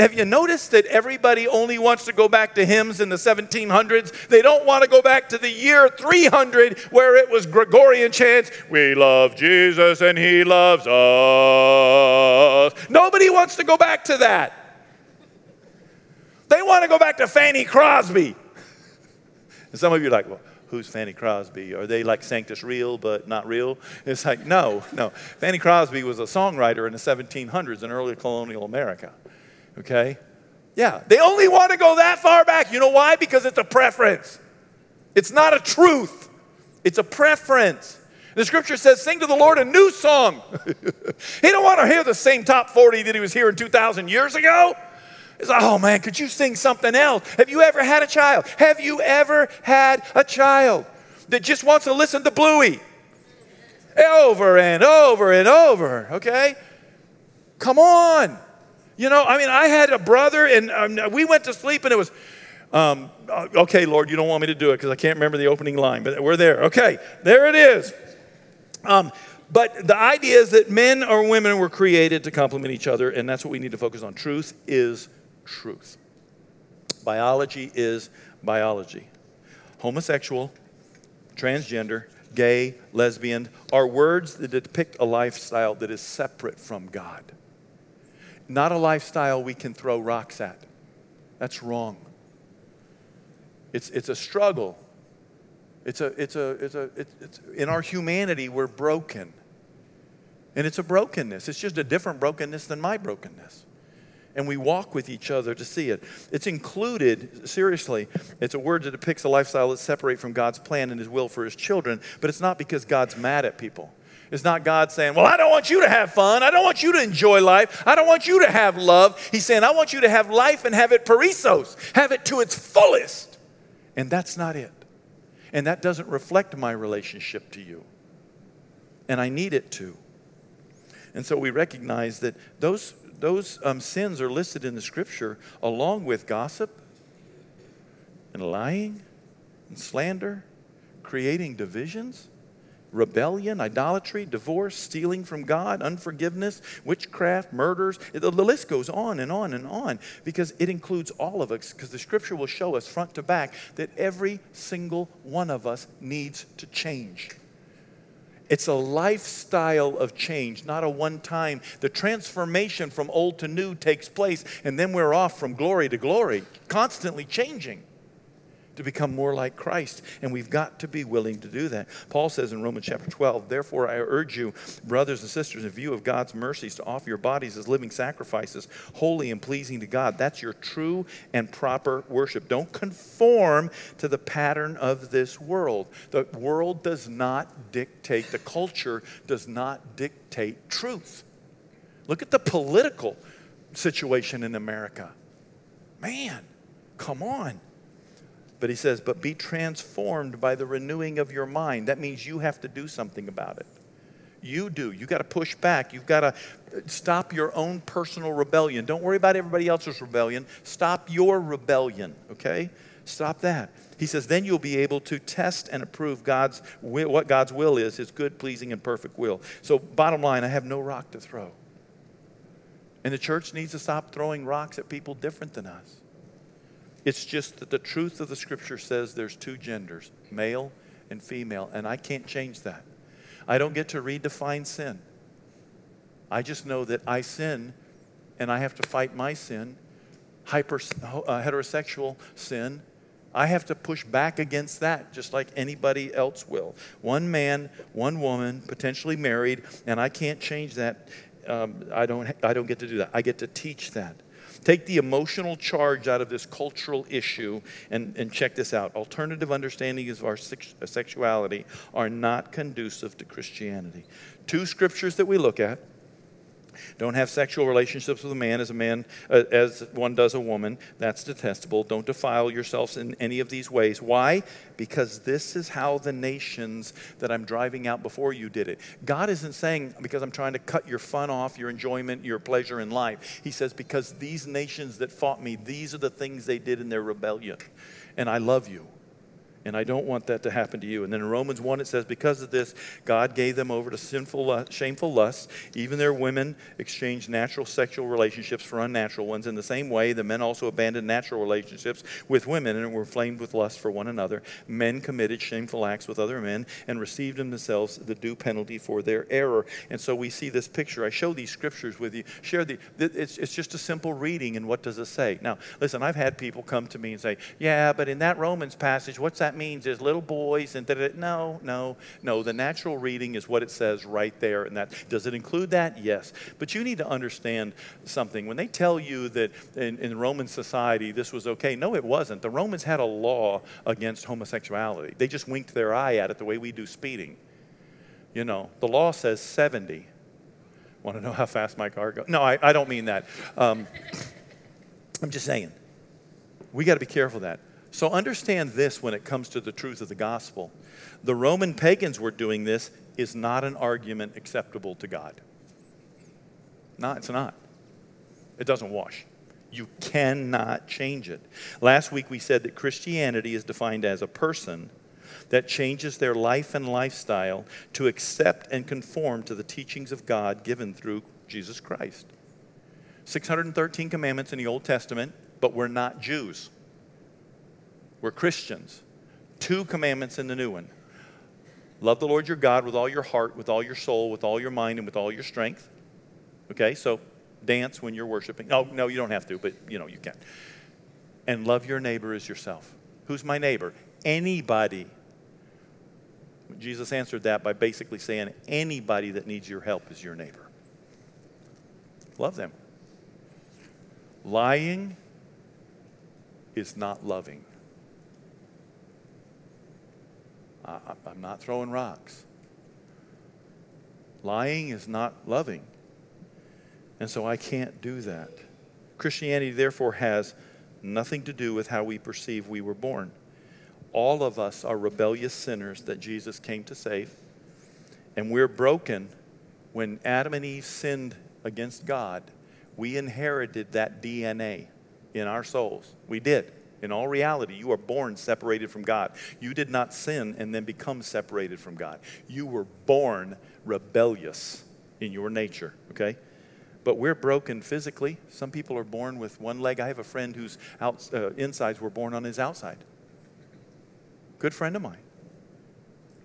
[0.00, 4.28] have you noticed that everybody only wants to go back to hymns in the 1700s.
[4.28, 8.50] They don't want to go back to the year 300 where it was Gregorian chants,
[8.70, 12.72] We love Jesus and he loves us.
[12.90, 14.52] Nobody wants to go back to that.
[16.48, 18.34] They want to go back to Fanny Crosby.
[19.70, 21.74] And some of you are like, well, who's Fanny Crosby?
[21.74, 23.78] Are they like Sanctus Real but not real?
[24.06, 25.10] It's like, no, no.
[25.10, 29.12] Fanny Crosby was a songwriter in the 1700s in early colonial America.
[29.78, 30.18] Okay?
[30.78, 32.72] Yeah, they only want to go that far back.
[32.72, 33.16] You know why?
[33.16, 34.38] Because it's a preference.
[35.16, 36.30] It's not a truth,
[36.84, 37.96] it's a preference.
[38.36, 40.40] The scripture says, Sing to the Lord a new song.
[41.42, 44.36] he don't want to hear the same top 40 that he was hearing 2,000 years
[44.36, 44.74] ago.
[45.40, 47.28] He's like, oh man, could you sing something else?
[47.34, 48.46] Have you ever had a child?
[48.58, 50.86] Have you ever had a child
[51.30, 52.78] that just wants to listen to Bluey?
[53.96, 56.54] Over and over and over, okay?
[57.58, 58.38] Come on.
[58.98, 61.92] You know, I mean, I had a brother, and um, we went to sleep, and
[61.92, 62.10] it was,
[62.72, 65.38] um, uh, okay, Lord, you don't want me to do it because I can't remember
[65.38, 66.64] the opening line, but we're there.
[66.64, 67.94] Okay, there it is.
[68.84, 69.12] Um,
[69.52, 73.28] but the idea is that men or women were created to complement each other, and
[73.28, 74.14] that's what we need to focus on.
[74.14, 75.08] Truth is
[75.44, 75.96] truth.
[77.04, 78.10] Biology is
[78.42, 79.06] biology.
[79.78, 80.52] Homosexual,
[81.36, 87.22] transgender, gay, lesbian are words that depict a lifestyle that is separate from God
[88.48, 90.62] not a lifestyle we can throw rocks at.
[91.38, 91.96] That's wrong.
[93.72, 94.78] It's, it's a struggle.
[95.84, 99.32] It's a, it's a, it's a, it's, it's, in our humanity, we're broken.
[100.56, 101.48] And it's a brokenness.
[101.48, 103.64] It's just a different brokenness than my brokenness.
[104.34, 106.02] And we walk with each other to see it.
[106.30, 108.08] It's included, seriously,
[108.40, 111.28] it's a word that depicts a lifestyle that's separate from God's plan and His will
[111.28, 113.92] for His children, but it's not because God's mad at people.
[114.30, 116.42] It's not God saying, Well, I don't want you to have fun.
[116.42, 117.82] I don't want you to enjoy life.
[117.86, 119.18] I don't want you to have love.
[119.32, 122.40] He's saying, I want you to have life and have it perissos, have it to
[122.40, 123.38] its fullest.
[123.96, 124.72] And that's not it.
[125.52, 127.84] And that doesn't reflect my relationship to you.
[129.08, 129.96] And I need it to.
[131.14, 136.04] And so we recognize that those, those um, sins are listed in the scripture along
[136.04, 136.78] with gossip
[138.34, 139.02] and lying
[139.70, 140.44] and slander,
[141.02, 142.28] creating divisions
[142.92, 147.98] rebellion, idolatry, divorce, stealing from God, unforgiveness, witchcraft, murders.
[148.12, 151.90] The list goes on and on and on because it includes all of us, because
[151.90, 156.46] the scripture will show us front to back that every single one of us needs
[156.56, 157.30] to change.
[158.48, 161.60] It's a lifestyle of change, not a one time.
[161.80, 165.98] The transformation from old to new takes place, and then we're off from glory to
[165.98, 167.82] glory, constantly changing
[168.78, 170.02] to become more like Christ.
[170.22, 171.88] And we've got to be willing to do that.
[172.08, 175.92] Paul says in Romans chapter 12, Therefore I urge you, brothers and sisters, in view
[175.92, 180.16] of God's mercies, to offer your bodies as living sacrifices, holy and pleasing to God.
[180.16, 182.48] That's your true and proper worship.
[182.48, 185.88] Don't conform to the pattern of this world.
[186.12, 191.24] The world does not dictate, the culture does not dictate truth.
[192.06, 193.16] Look at the political
[193.72, 195.10] situation in America.
[196.00, 196.44] Man,
[196.96, 197.60] come on.
[198.60, 201.88] But he says, but be transformed by the renewing of your mind.
[201.88, 203.66] That means you have to do something about it.
[204.42, 204.92] You do.
[204.92, 205.92] You got to push back.
[205.92, 208.84] You've got to uh, stop your own personal rebellion.
[208.84, 210.46] Don't worry about everybody else's rebellion.
[210.62, 212.70] Stop your rebellion, okay?
[213.04, 213.70] Stop that.
[213.98, 217.96] He says, then you'll be able to test and approve God's what God's will is,
[217.96, 219.40] his good, pleasing, and perfect will.
[219.62, 221.50] So, bottom line, I have no rock to throw.
[223.02, 225.96] And the church needs to stop throwing rocks at people different than us.
[227.04, 230.72] It's just that the truth of the scripture says there's two genders, male
[231.10, 232.84] and female, and I can't change that.
[233.46, 234.98] I don't get to redefine sin.
[236.30, 237.72] I just know that I sin
[238.38, 239.76] and I have to fight my sin,
[240.44, 242.82] hyper, uh, heterosexual sin.
[243.34, 246.74] I have to push back against that just like anybody else will.
[247.02, 251.08] One man, one woman, potentially married, and I can't change that.
[251.46, 253.10] Um, I, don't, I don't get to do that.
[253.14, 254.16] I get to teach that.
[254.64, 258.94] Take the emotional charge out of this cultural issue and, and check this out.
[258.94, 264.04] Alternative understandings of our sex, uh, sexuality are not conducive to Christianity.
[264.46, 265.78] Two scriptures that we look at
[266.98, 270.40] don't have sexual relationships with a man as a man uh, as one does a
[270.40, 270.78] woman.
[270.98, 271.84] That's detestable.
[271.84, 274.02] Don't defile yourselves in any of these ways.
[274.02, 274.42] Why?
[274.76, 278.80] Because this is how the nations that I'm driving out before you did it.
[279.04, 282.80] God isn't saying because I'm trying to cut your fun off, your enjoyment, your pleasure
[282.80, 283.40] in life.
[283.44, 286.88] He says because these nations that fought me, these are the things they did in
[286.88, 287.58] their rebellion.
[288.16, 288.86] And I love you.
[289.68, 291.04] And I don't want that to happen to you.
[291.04, 293.98] And then in Romans 1, it says, Because of this, God gave them over to
[293.98, 295.48] sinful, lust, shameful lusts.
[295.74, 299.46] Even their women exchanged natural sexual relationships for unnatural ones.
[299.46, 303.40] In the same way, the men also abandoned natural relationships with women and were inflamed
[303.40, 304.42] with lust for one another.
[304.66, 309.02] Men committed shameful acts with other men and received in themselves the due penalty for
[309.02, 309.66] their error.
[309.90, 311.04] And so we see this picture.
[311.04, 312.24] I show these scriptures with you.
[312.40, 315.38] Share the, it's, it's just a simple reading, and what does it say?
[315.42, 318.74] Now, listen, I've had people come to me and say, Yeah, but in that Romans
[318.74, 322.42] passage, what's that means is little boys and da, no, no, no.
[322.42, 324.64] The natural reading is what it says right there.
[324.64, 325.98] And that does it include that?
[325.98, 326.32] Yes.
[326.58, 328.46] But you need to understand something.
[328.46, 332.40] When they tell you that in, in Roman society this was okay, no, it wasn't.
[332.40, 335.14] The Romans had a law against homosexuality.
[335.18, 337.36] They just winked their eye at it the way we do speeding.
[338.34, 340.06] You know, the law says 70.
[341.02, 342.28] Want to know how fast my car goes?
[342.28, 343.26] No, I, I don't mean that.
[343.56, 343.86] Um,
[345.22, 345.72] I'm just saying,
[346.72, 347.60] we got to be careful of that.
[347.90, 350.70] So understand this when it comes to the truth of the gospel.
[351.24, 355.40] The Roman pagans were doing this is not an argument acceptable to God.
[356.98, 357.54] No, it's not.
[358.58, 359.24] It doesn't wash.
[359.70, 361.40] You cannot change it.
[361.80, 364.90] Last week we said that Christianity is defined as a person
[365.50, 370.64] that changes their life and lifestyle to accept and conform to the teachings of God
[370.64, 372.26] given through Jesus Christ.
[373.24, 376.70] 613 commandments in the Old Testament, but we're not Jews.
[378.20, 379.02] We're Christians.
[379.58, 380.88] Two commandments in the new one
[382.00, 384.60] love the Lord your God with all your heart, with all your soul, with all
[384.60, 385.88] your mind, and with all your strength.
[386.70, 387.18] Okay, so
[387.64, 388.72] dance when you're worshiping.
[388.72, 390.36] Oh, no, you don't have to, but you know, you can.
[391.46, 392.94] And love your neighbor as yourself.
[393.26, 393.94] Who's my neighbor?
[394.24, 395.06] Anybody.
[396.78, 400.66] Jesus answered that by basically saying, anybody that needs your help is your neighbor.
[402.38, 402.70] Love them.
[404.44, 405.16] Lying
[406.76, 407.64] is not loving.
[410.88, 412.46] I, am not throwing rocks.
[414.42, 415.82] Lying is not loving.
[417.20, 418.50] And so I can't do that.
[419.18, 420.54] Christianity, therefore, has
[421.02, 423.32] nothing to do with how we perceive we were born.
[424.12, 427.30] All of us are rebellious sinners that Jesus came to save.
[428.36, 429.28] And we're broken.
[429.92, 431.34] When Adam and Eve sinned
[431.64, 432.42] against God,
[432.96, 434.86] we inherited that DNA
[435.34, 436.14] in our souls.
[436.28, 436.72] We did.
[437.02, 439.32] In all reality, you are born separated from God.
[439.60, 442.20] You did not sin and then become separated from God.
[442.48, 444.84] You were born rebellious
[445.20, 446.36] in your nature, okay?
[447.04, 448.38] But we're broken physically.
[448.48, 450.00] Some people are born with one leg.
[450.00, 451.12] I have a friend whose uh,
[451.56, 452.98] insides were born on his outside.
[454.58, 455.18] Good friend of mine.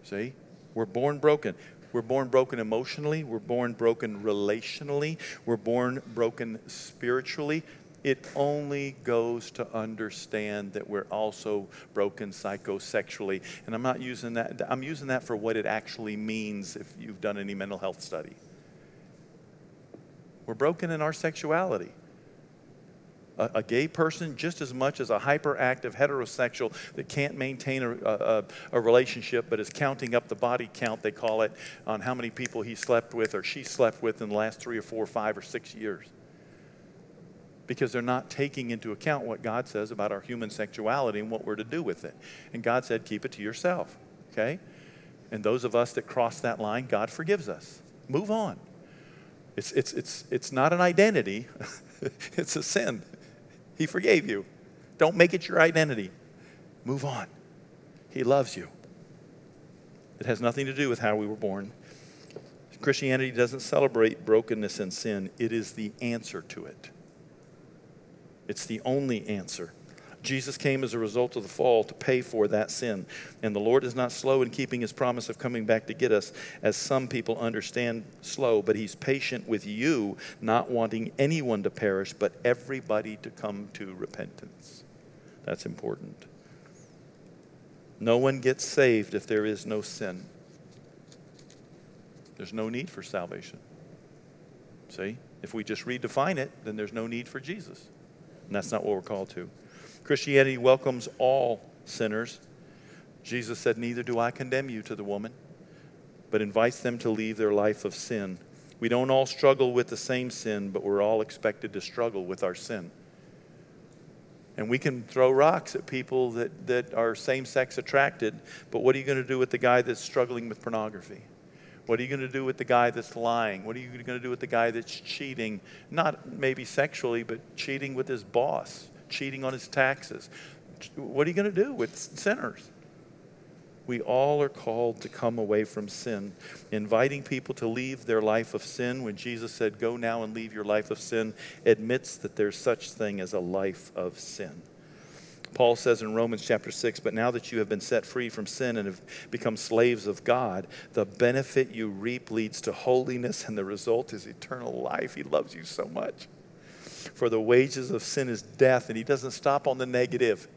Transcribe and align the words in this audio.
See? 0.03 0.33
We're 0.73 0.85
born 0.85 1.19
broken. 1.19 1.55
We're 1.91 2.01
born 2.01 2.29
broken 2.29 2.59
emotionally. 2.59 3.23
We're 3.23 3.39
born 3.39 3.73
broken 3.73 4.23
relationally. 4.23 5.17
We're 5.45 5.57
born 5.57 6.01
broken 6.15 6.59
spiritually. 6.67 7.63
It 8.03 8.27
only 8.35 8.95
goes 9.03 9.49
to 9.51 9.67
understand 9.73 10.73
that 10.73 10.89
we're 10.89 11.07
also 11.09 11.67
broken 11.93 12.31
psychosexually. 12.31 13.41
And 13.65 13.73
I'm 13.73 13.81
not 13.81 14.01
using 14.01 14.33
that, 14.33 14.61
I'm 14.67 14.83
using 14.83 15.07
that 15.07 15.23
for 15.23 15.35
what 15.35 15.55
it 15.55 15.65
actually 15.65 16.17
means 16.17 16.75
if 16.75 16.93
you've 16.99 17.21
done 17.21 17.37
any 17.37 17.55
mental 17.55 17.77
health 17.77 18.01
study. 18.01 18.35
We're 20.45 20.53
broken 20.53 20.91
in 20.91 21.01
our 21.01 21.13
sexuality 21.13 21.91
a, 23.37 23.49
a, 23.55 23.63
gay 23.63 23.87
person 23.87 24.35
just 24.35 24.61
as 24.61 24.73
much 24.73 24.99
as 24.99 25.09
a 25.09 25.19
hyperactive 25.19 25.95
heterosexual 25.95 26.73
that 26.95 27.09
can't 27.09 27.35
maintain 27.37 27.83
a, 27.83 27.91
a, 28.05 28.43
a, 28.71 28.81
relationship 28.81 29.45
but 29.49 29.59
is 29.59 29.69
counting 29.69 30.15
up 30.15 30.27
the 30.27 30.35
body 30.35 30.69
count, 30.73 31.01
they 31.01 31.11
call 31.11 31.41
it, 31.41 31.51
on 31.87 31.99
how 31.99 32.13
many 32.13 32.29
people 32.29 32.61
he 32.61 32.75
slept 32.75 33.13
with 33.13 33.35
or 33.35 33.43
she 33.43 33.63
slept 33.63 34.01
with 34.01 34.21
in 34.21 34.29
the 34.29 34.35
last 34.35 34.59
three 34.59 34.77
or 34.77 34.81
four, 34.81 35.05
five 35.05 35.37
or 35.37 35.41
six 35.41 35.73
years. 35.73 36.07
Because 37.66 37.91
they're 37.91 38.01
not 38.01 38.30
taking 38.30 38.72
into 38.72 38.91
account 38.91 39.26
what 39.26 39.41
God 39.41 39.68
says 39.68 39.91
about 39.91 40.11
our 40.11 40.20
human 40.20 40.49
sexuality 40.49 41.20
and 41.20 41.32
what 41.32 41.45
we're 41.45 41.55
to 41.55 41.64
do 41.64 41.82
with 41.82 42.03
it. 42.03 42.16
And 42.53 42.61
God 42.61 42.84
said, 42.84 43.05
keep 43.05 43.24
it 43.26 43.32
to 43.34 43.41
yourself, 43.41 43.97
okay? 44.32 44.59
And 45.32 45.43
those 45.43 45.64
of 45.64 45.76
us 45.76 45.93
that 45.93 46.05
cross 46.05 46.41
that 46.41 46.59
line, 46.59 46.88
God 46.88 47.09
forgives 47.09 47.47
us. 47.47 47.82
Move 48.09 48.30
on. 48.30 48.59
It's, 49.55 49.72
it's, 49.72 49.93
it's, 49.93 50.26
it's 50.30 50.51
not 50.51 50.74
an 50.74 50.82
identity, 50.82 51.47
it's 52.34 52.55
a 52.55 52.64
sin. 52.64 53.03
He 53.78 53.86
forgave 53.86 54.30
you. 54.30 54.45
Don't 54.97 55.16
make 55.16 55.34
it 55.34 55.47
your 55.47 55.61
identity. 55.61 56.11
Move 56.86 57.05
on. 57.05 57.28
He 58.09 58.24
loves 58.24 58.55
you. 58.55 58.68
It 60.20 60.26
has 60.26 60.41
nothing 60.41 60.66
to 60.68 60.74
do 60.74 60.89
with 60.89 60.99
how 60.99 61.16
we 61.16 61.26
were 61.26 61.36
born. 61.36 61.72
Christianity 62.82 63.32
doesn't 63.32 63.61
celebrate 63.61 64.26
brokenness 64.26 64.80
and 64.80 64.93
sin, 64.93 65.30
it 65.39 65.51
is 65.51 65.72
the 65.72 65.91
answer 66.01 66.41
to 66.49 66.66
it. 66.66 66.89
It's 68.47 68.65
the 68.65 68.81
only 68.85 69.27
answer. 69.27 69.73
Jesus 70.23 70.57
came 70.57 70.83
as 70.83 70.93
a 70.93 70.99
result 70.99 71.35
of 71.35 71.43
the 71.43 71.49
fall 71.49 71.83
to 71.83 71.93
pay 71.93 72.21
for 72.21 72.47
that 72.47 72.71
sin. 72.71 73.05
And 73.43 73.53
the 73.53 73.59
Lord 73.59 73.83
is 73.83 73.93
not 73.93 74.11
slow 74.11 74.41
in 74.41 74.49
keeping 74.49 74.79
his 74.81 74.93
promise 74.93 75.29
of 75.29 75.37
coming 75.37 75.65
back 75.65 75.85
to 75.87 75.93
get 75.93 76.11
us, 76.11 76.31
as 76.61 76.77
some 76.77 77.07
people 77.07 77.37
understand 77.37 78.05
slow, 78.21 78.61
but 78.61 78.77
he's 78.77 78.95
patient 78.95 79.47
with 79.47 79.67
you, 79.67 80.17
not 80.41 80.71
wanting 80.71 81.11
anyone 81.19 81.61
to 81.63 81.69
perish, 81.69 82.13
but 82.13 82.33
everybody 82.45 83.17
to 83.17 83.29
come 83.29 83.69
to 83.73 83.93
repentance. 83.95 84.83
That's 85.43 85.65
important. 85.65 86.25
No 87.99 88.17
one 88.17 88.39
gets 88.39 88.63
saved 88.65 89.13
if 89.13 89.27
there 89.27 89.45
is 89.45 89.65
no 89.65 89.81
sin. 89.81 90.25
There's 92.37 92.53
no 92.53 92.69
need 92.69 92.89
for 92.89 93.03
salvation. 93.03 93.59
See? 94.89 95.17
If 95.41 95.53
we 95.53 95.63
just 95.65 95.85
redefine 95.85 96.37
it, 96.37 96.51
then 96.63 96.77
there's 96.77 96.93
no 96.93 97.07
need 97.07 97.27
for 97.27 97.41
Jesus. 97.41 97.89
And 98.53 98.61
that's 98.61 98.71
not 98.71 98.85
what 98.85 98.93
we're 98.93 99.01
called 99.01 99.31
to. 99.31 99.49
Christianity 100.03 100.59
welcomes 100.59 101.09
all 101.17 101.59
sinners. 101.85 102.39
Jesus 103.23 103.57
said, 103.57 103.79
Neither 103.79 104.03
do 104.03 104.19
I 104.19 104.29
condemn 104.29 104.69
you 104.69 104.83
to 104.83 104.95
the 104.95 105.03
woman, 105.03 105.33
but 106.29 106.39
invites 106.39 106.81
them 106.81 106.99
to 106.99 107.09
leave 107.09 107.35
their 107.35 107.51
life 107.51 107.83
of 107.83 107.95
sin. 107.95 108.37
We 108.79 108.89
don't 108.89 109.09
all 109.09 109.25
struggle 109.25 109.73
with 109.73 109.87
the 109.87 109.97
same 109.97 110.29
sin, 110.29 110.69
but 110.69 110.83
we're 110.83 111.01
all 111.01 111.21
expected 111.21 111.73
to 111.73 111.81
struggle 111.81 112.25
with 112.25 112.43
our 112.43 112.53
sin. 112.53 112.91
And 114.55 114.69
we 114.69 114.77
can 114.77 115.01
throw 115.01 115.31
rocks 115.31 115.73
at 115.75 115.87
people 115.87 116.29
that, 116.33 116.67
that 116.67 116.93
are 116.93 117.15
same 117.15 117.45
sex 117.45 117.79
attracted, 117.79 118.39
but 118.69 118.83
what 118.83 118.93
are 118.95 118.99
you 118.99 119.03
going 119.03 119.17
to 119.17 119.27
do 119.27 119.39
with 119.39 119.49
the 119.49 119.57
guy 119.57 119.81
that's 119.81 119.99
struggling 119.99 120.47
with 120.47 120.61
pornography? 120.61 121.23
What 121.86 121.99
are 121.99 122.03
you 122.03 122.09
going 122.09 122.21
to 122.21 122.27
do 122.27 122.45
with 122.45 122.57
the 122.57 122.63
guy 122.63 122.91
that's 122.91 123.15
lying? 123.15 123.65
What 123.65 123.75
are 123.75 123.79
you 123.79 123.89
going 123.89 124.17
to 124.17 124.19
do 124.19 124.29
with 124.29 124.39
the 124.39 124.47
guy 124.47 124.71
that's 124.71 124.99
cheating? 125.01 125.59
Not 125.91 126.31
maybe 126.31 126.63
sexually, 126.63 127.23
but 127.23 127.39
cheating 127.57 127.93
with 127.93 128.07
his 128.07 128.23
boss 128.23 128.88
cheating 129.13 129.43
on 129.43 129.53
his 129.53 129.67
taxes. 129.67 130.29
What 130.95 131.27
are 131.27 131.29
you 131.29 131.36
going 131.36 131.53
to 131.53 131.63
do 131.63 131.71
with 131.71 131.95
sinners? 131.95 132.69
We 133.86 134.01
all 134.01 134.41
are 134.41 134.49
called 134.49 135.01
to 135.01 135.09
come 135.09 135.38
away 135.38 135.65
from 135.65 135.88
sin. 135.88 136.34
Inviting 136.71 137.21
people 137.21 137.53
to 137.55 137.67
leave 137.67 138.05
their 138.05 138.21
life 138.21 138.53
of 138.53 138.63
sin, 138.63 139.03
when 139.03 139.15
Jesus 139.15 139.51
said, 139.51 139.77
Go 139.77 139.97
now 139.97 140.23
and 140.23 140.34
leave 140.34 140.53
your 140.53 140.63
life 140.63 140.89
of 140.89 140.99
sin, 140.99 141.34
admits 141.65 142.17
that 142.17 142.36
there's 142.36 142.57
such 142.57 142.91
thing 142.91 143.19
as 143.19 143.34
a 143.34 143.39
life 143.39 143.91
of 143.95 144.19
sin. 144.19 144.61
Paul 145.53 145.75
says 145.75 146.01
in 146.01 146.13
Romans 146.13 146.45
chapter 146.45 146.71
6, 146.71 146.99
But 146.99 147.13
now 147.13 147.31
that 147.31 147.51
you 147.51 147.59
have 147.59 147.69
been 147.69 147.81
set 147.81 148.05
free 148.05 148.29
from 148.29 148.45
sin 148.45 148.77
and 148.77 148.87
have 148.87 149.01
become 149.31 149.57
slaves 149.57 150.07
of 150.07 150.23
God, 150.23 150.67
the 150.93 151.05
benefit 151.05 151.71
you 151.71 151.87
reap 151.87 152.31
leads 152.31 152.61
to 152.61 152.71
holiness, 152.71 153.47
and 153.47 153.57
the 153.57 153.65
result 153.65 154.13
is 154.13 154.25
eternal 154.25 154.81
life. 154.81 155.15
He 155.15 155.23
loves 155.23 155.53
you 155.53 155.63
so 155.63 155.85
much. 155.85 156.27
For 157.13 157.29
the 157.29 157.41
wages 157.41 157.91
of 157.91 158.01
sin 158.03 158.29
is 158.29 158.41
death. 158.41 158.89
And 158.89 158.97
he 158.97 159.03
doesn't 159.03 159.31
stop 159.31 159.67
on 159.67 159.77
the 159.77 159.85
negative. 159.85 160.47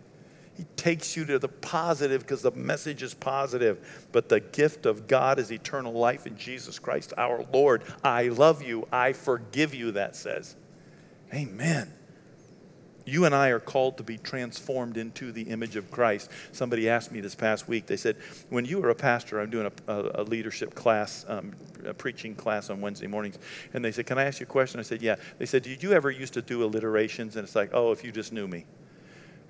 He 0.56 0.64
takes 0.76 1.16
you 1.16 1.26
to 1.26 1.38
the 1.38 1.48
positive 1.48 2.22
because 2.22 2.42
the 2.42 2.52
message 2.52 3.02
is 3.02 3.12
positive. 3.12 4.06
But 4.12 4.28
the 4.28 4.40
gift 4.40 4.86
of 4.86 5.06
God 5.06 5.38
is 5.38 5.52
eternal 5.52 5.92
life 5.92 6.26
in 6.26 6.36
Jesus 6.38 6.78
Christ 6.78 7.12
our 7.18 7.44
Lord. 7.52 7.82
I 8.02 8.28
love 8.28 8.62
you. 8.62 8.88
I 8.90 9.12
forgive 9.12 9.74
you, 9.74 9.92
that 9.92 10.16
says. 10.16 10.56
Amen. 11.34 11.92
You 13.08 13.24
and 13.24 13.32
I 13.32 13.50
are 13.50 13.60
called 13.60 13.98
to 13.98 14.02
be 14.02 14.18
transformed 14.18 14.96
into 14.96 15.30
the 15.30 15.42
image 15.42 15.76
of 15.76 15.92
Christ. 15.92 16.28
Somebody 16.50 16.88
asked 16.88 17.12
me 17.12 17.20
this 17.20 17.36
past 17.36 17.68
week, 17.68 17.86
they 17.86 17.96
said, 17.96 18.16
When 18.50 18.64
you 18.64 18.80
were 18.80 18.90
a 18.90 18.96
pastor, 18.96 19.40
I'm 19.40 19.48
doing 19.48 19.70
a, 19.86 19.92
a, 19.92 20.22
a 20.22 20.24
leadership 20.24 20.74
class, 20.74 21.24
um, 21.28 21.52
a 21.84 21.94
preaching 21.94 22.34
class 22.34 22.68
on 22.68 22.80
Wednesday 22.80 23.06
mornings, 23.06 23.38
and 23.74 23.84
they 23.84 23.92
said, 23.92 24.06
Can 24.06 24.18
I 24.18 24.24
ask 24.24 24.40
you 24.40 24.44
a 24.44 24.48
question? 24.48 24.80
I 24.80 24.82
said, 24.82 25.02
Yeah. 25.02 25.14
They 25.38 25.46
said, 25.46 25.62
Did 25.62 25.84
you 25.84 25.92
ever 25.92 26.10
used 26.10 26.34
to 26.34 26.42
do 26.42 26.64
alliterations? 26.64 27.36
And 27.36 27.44
it's 27.44 27.54
like, 27.54 27.70
Oh, 27.72 27.92
if 27.92 28.02
you 28.02 28.10
just 28.10 28.32
knew 28.32 28.48
me. 28.48 28.66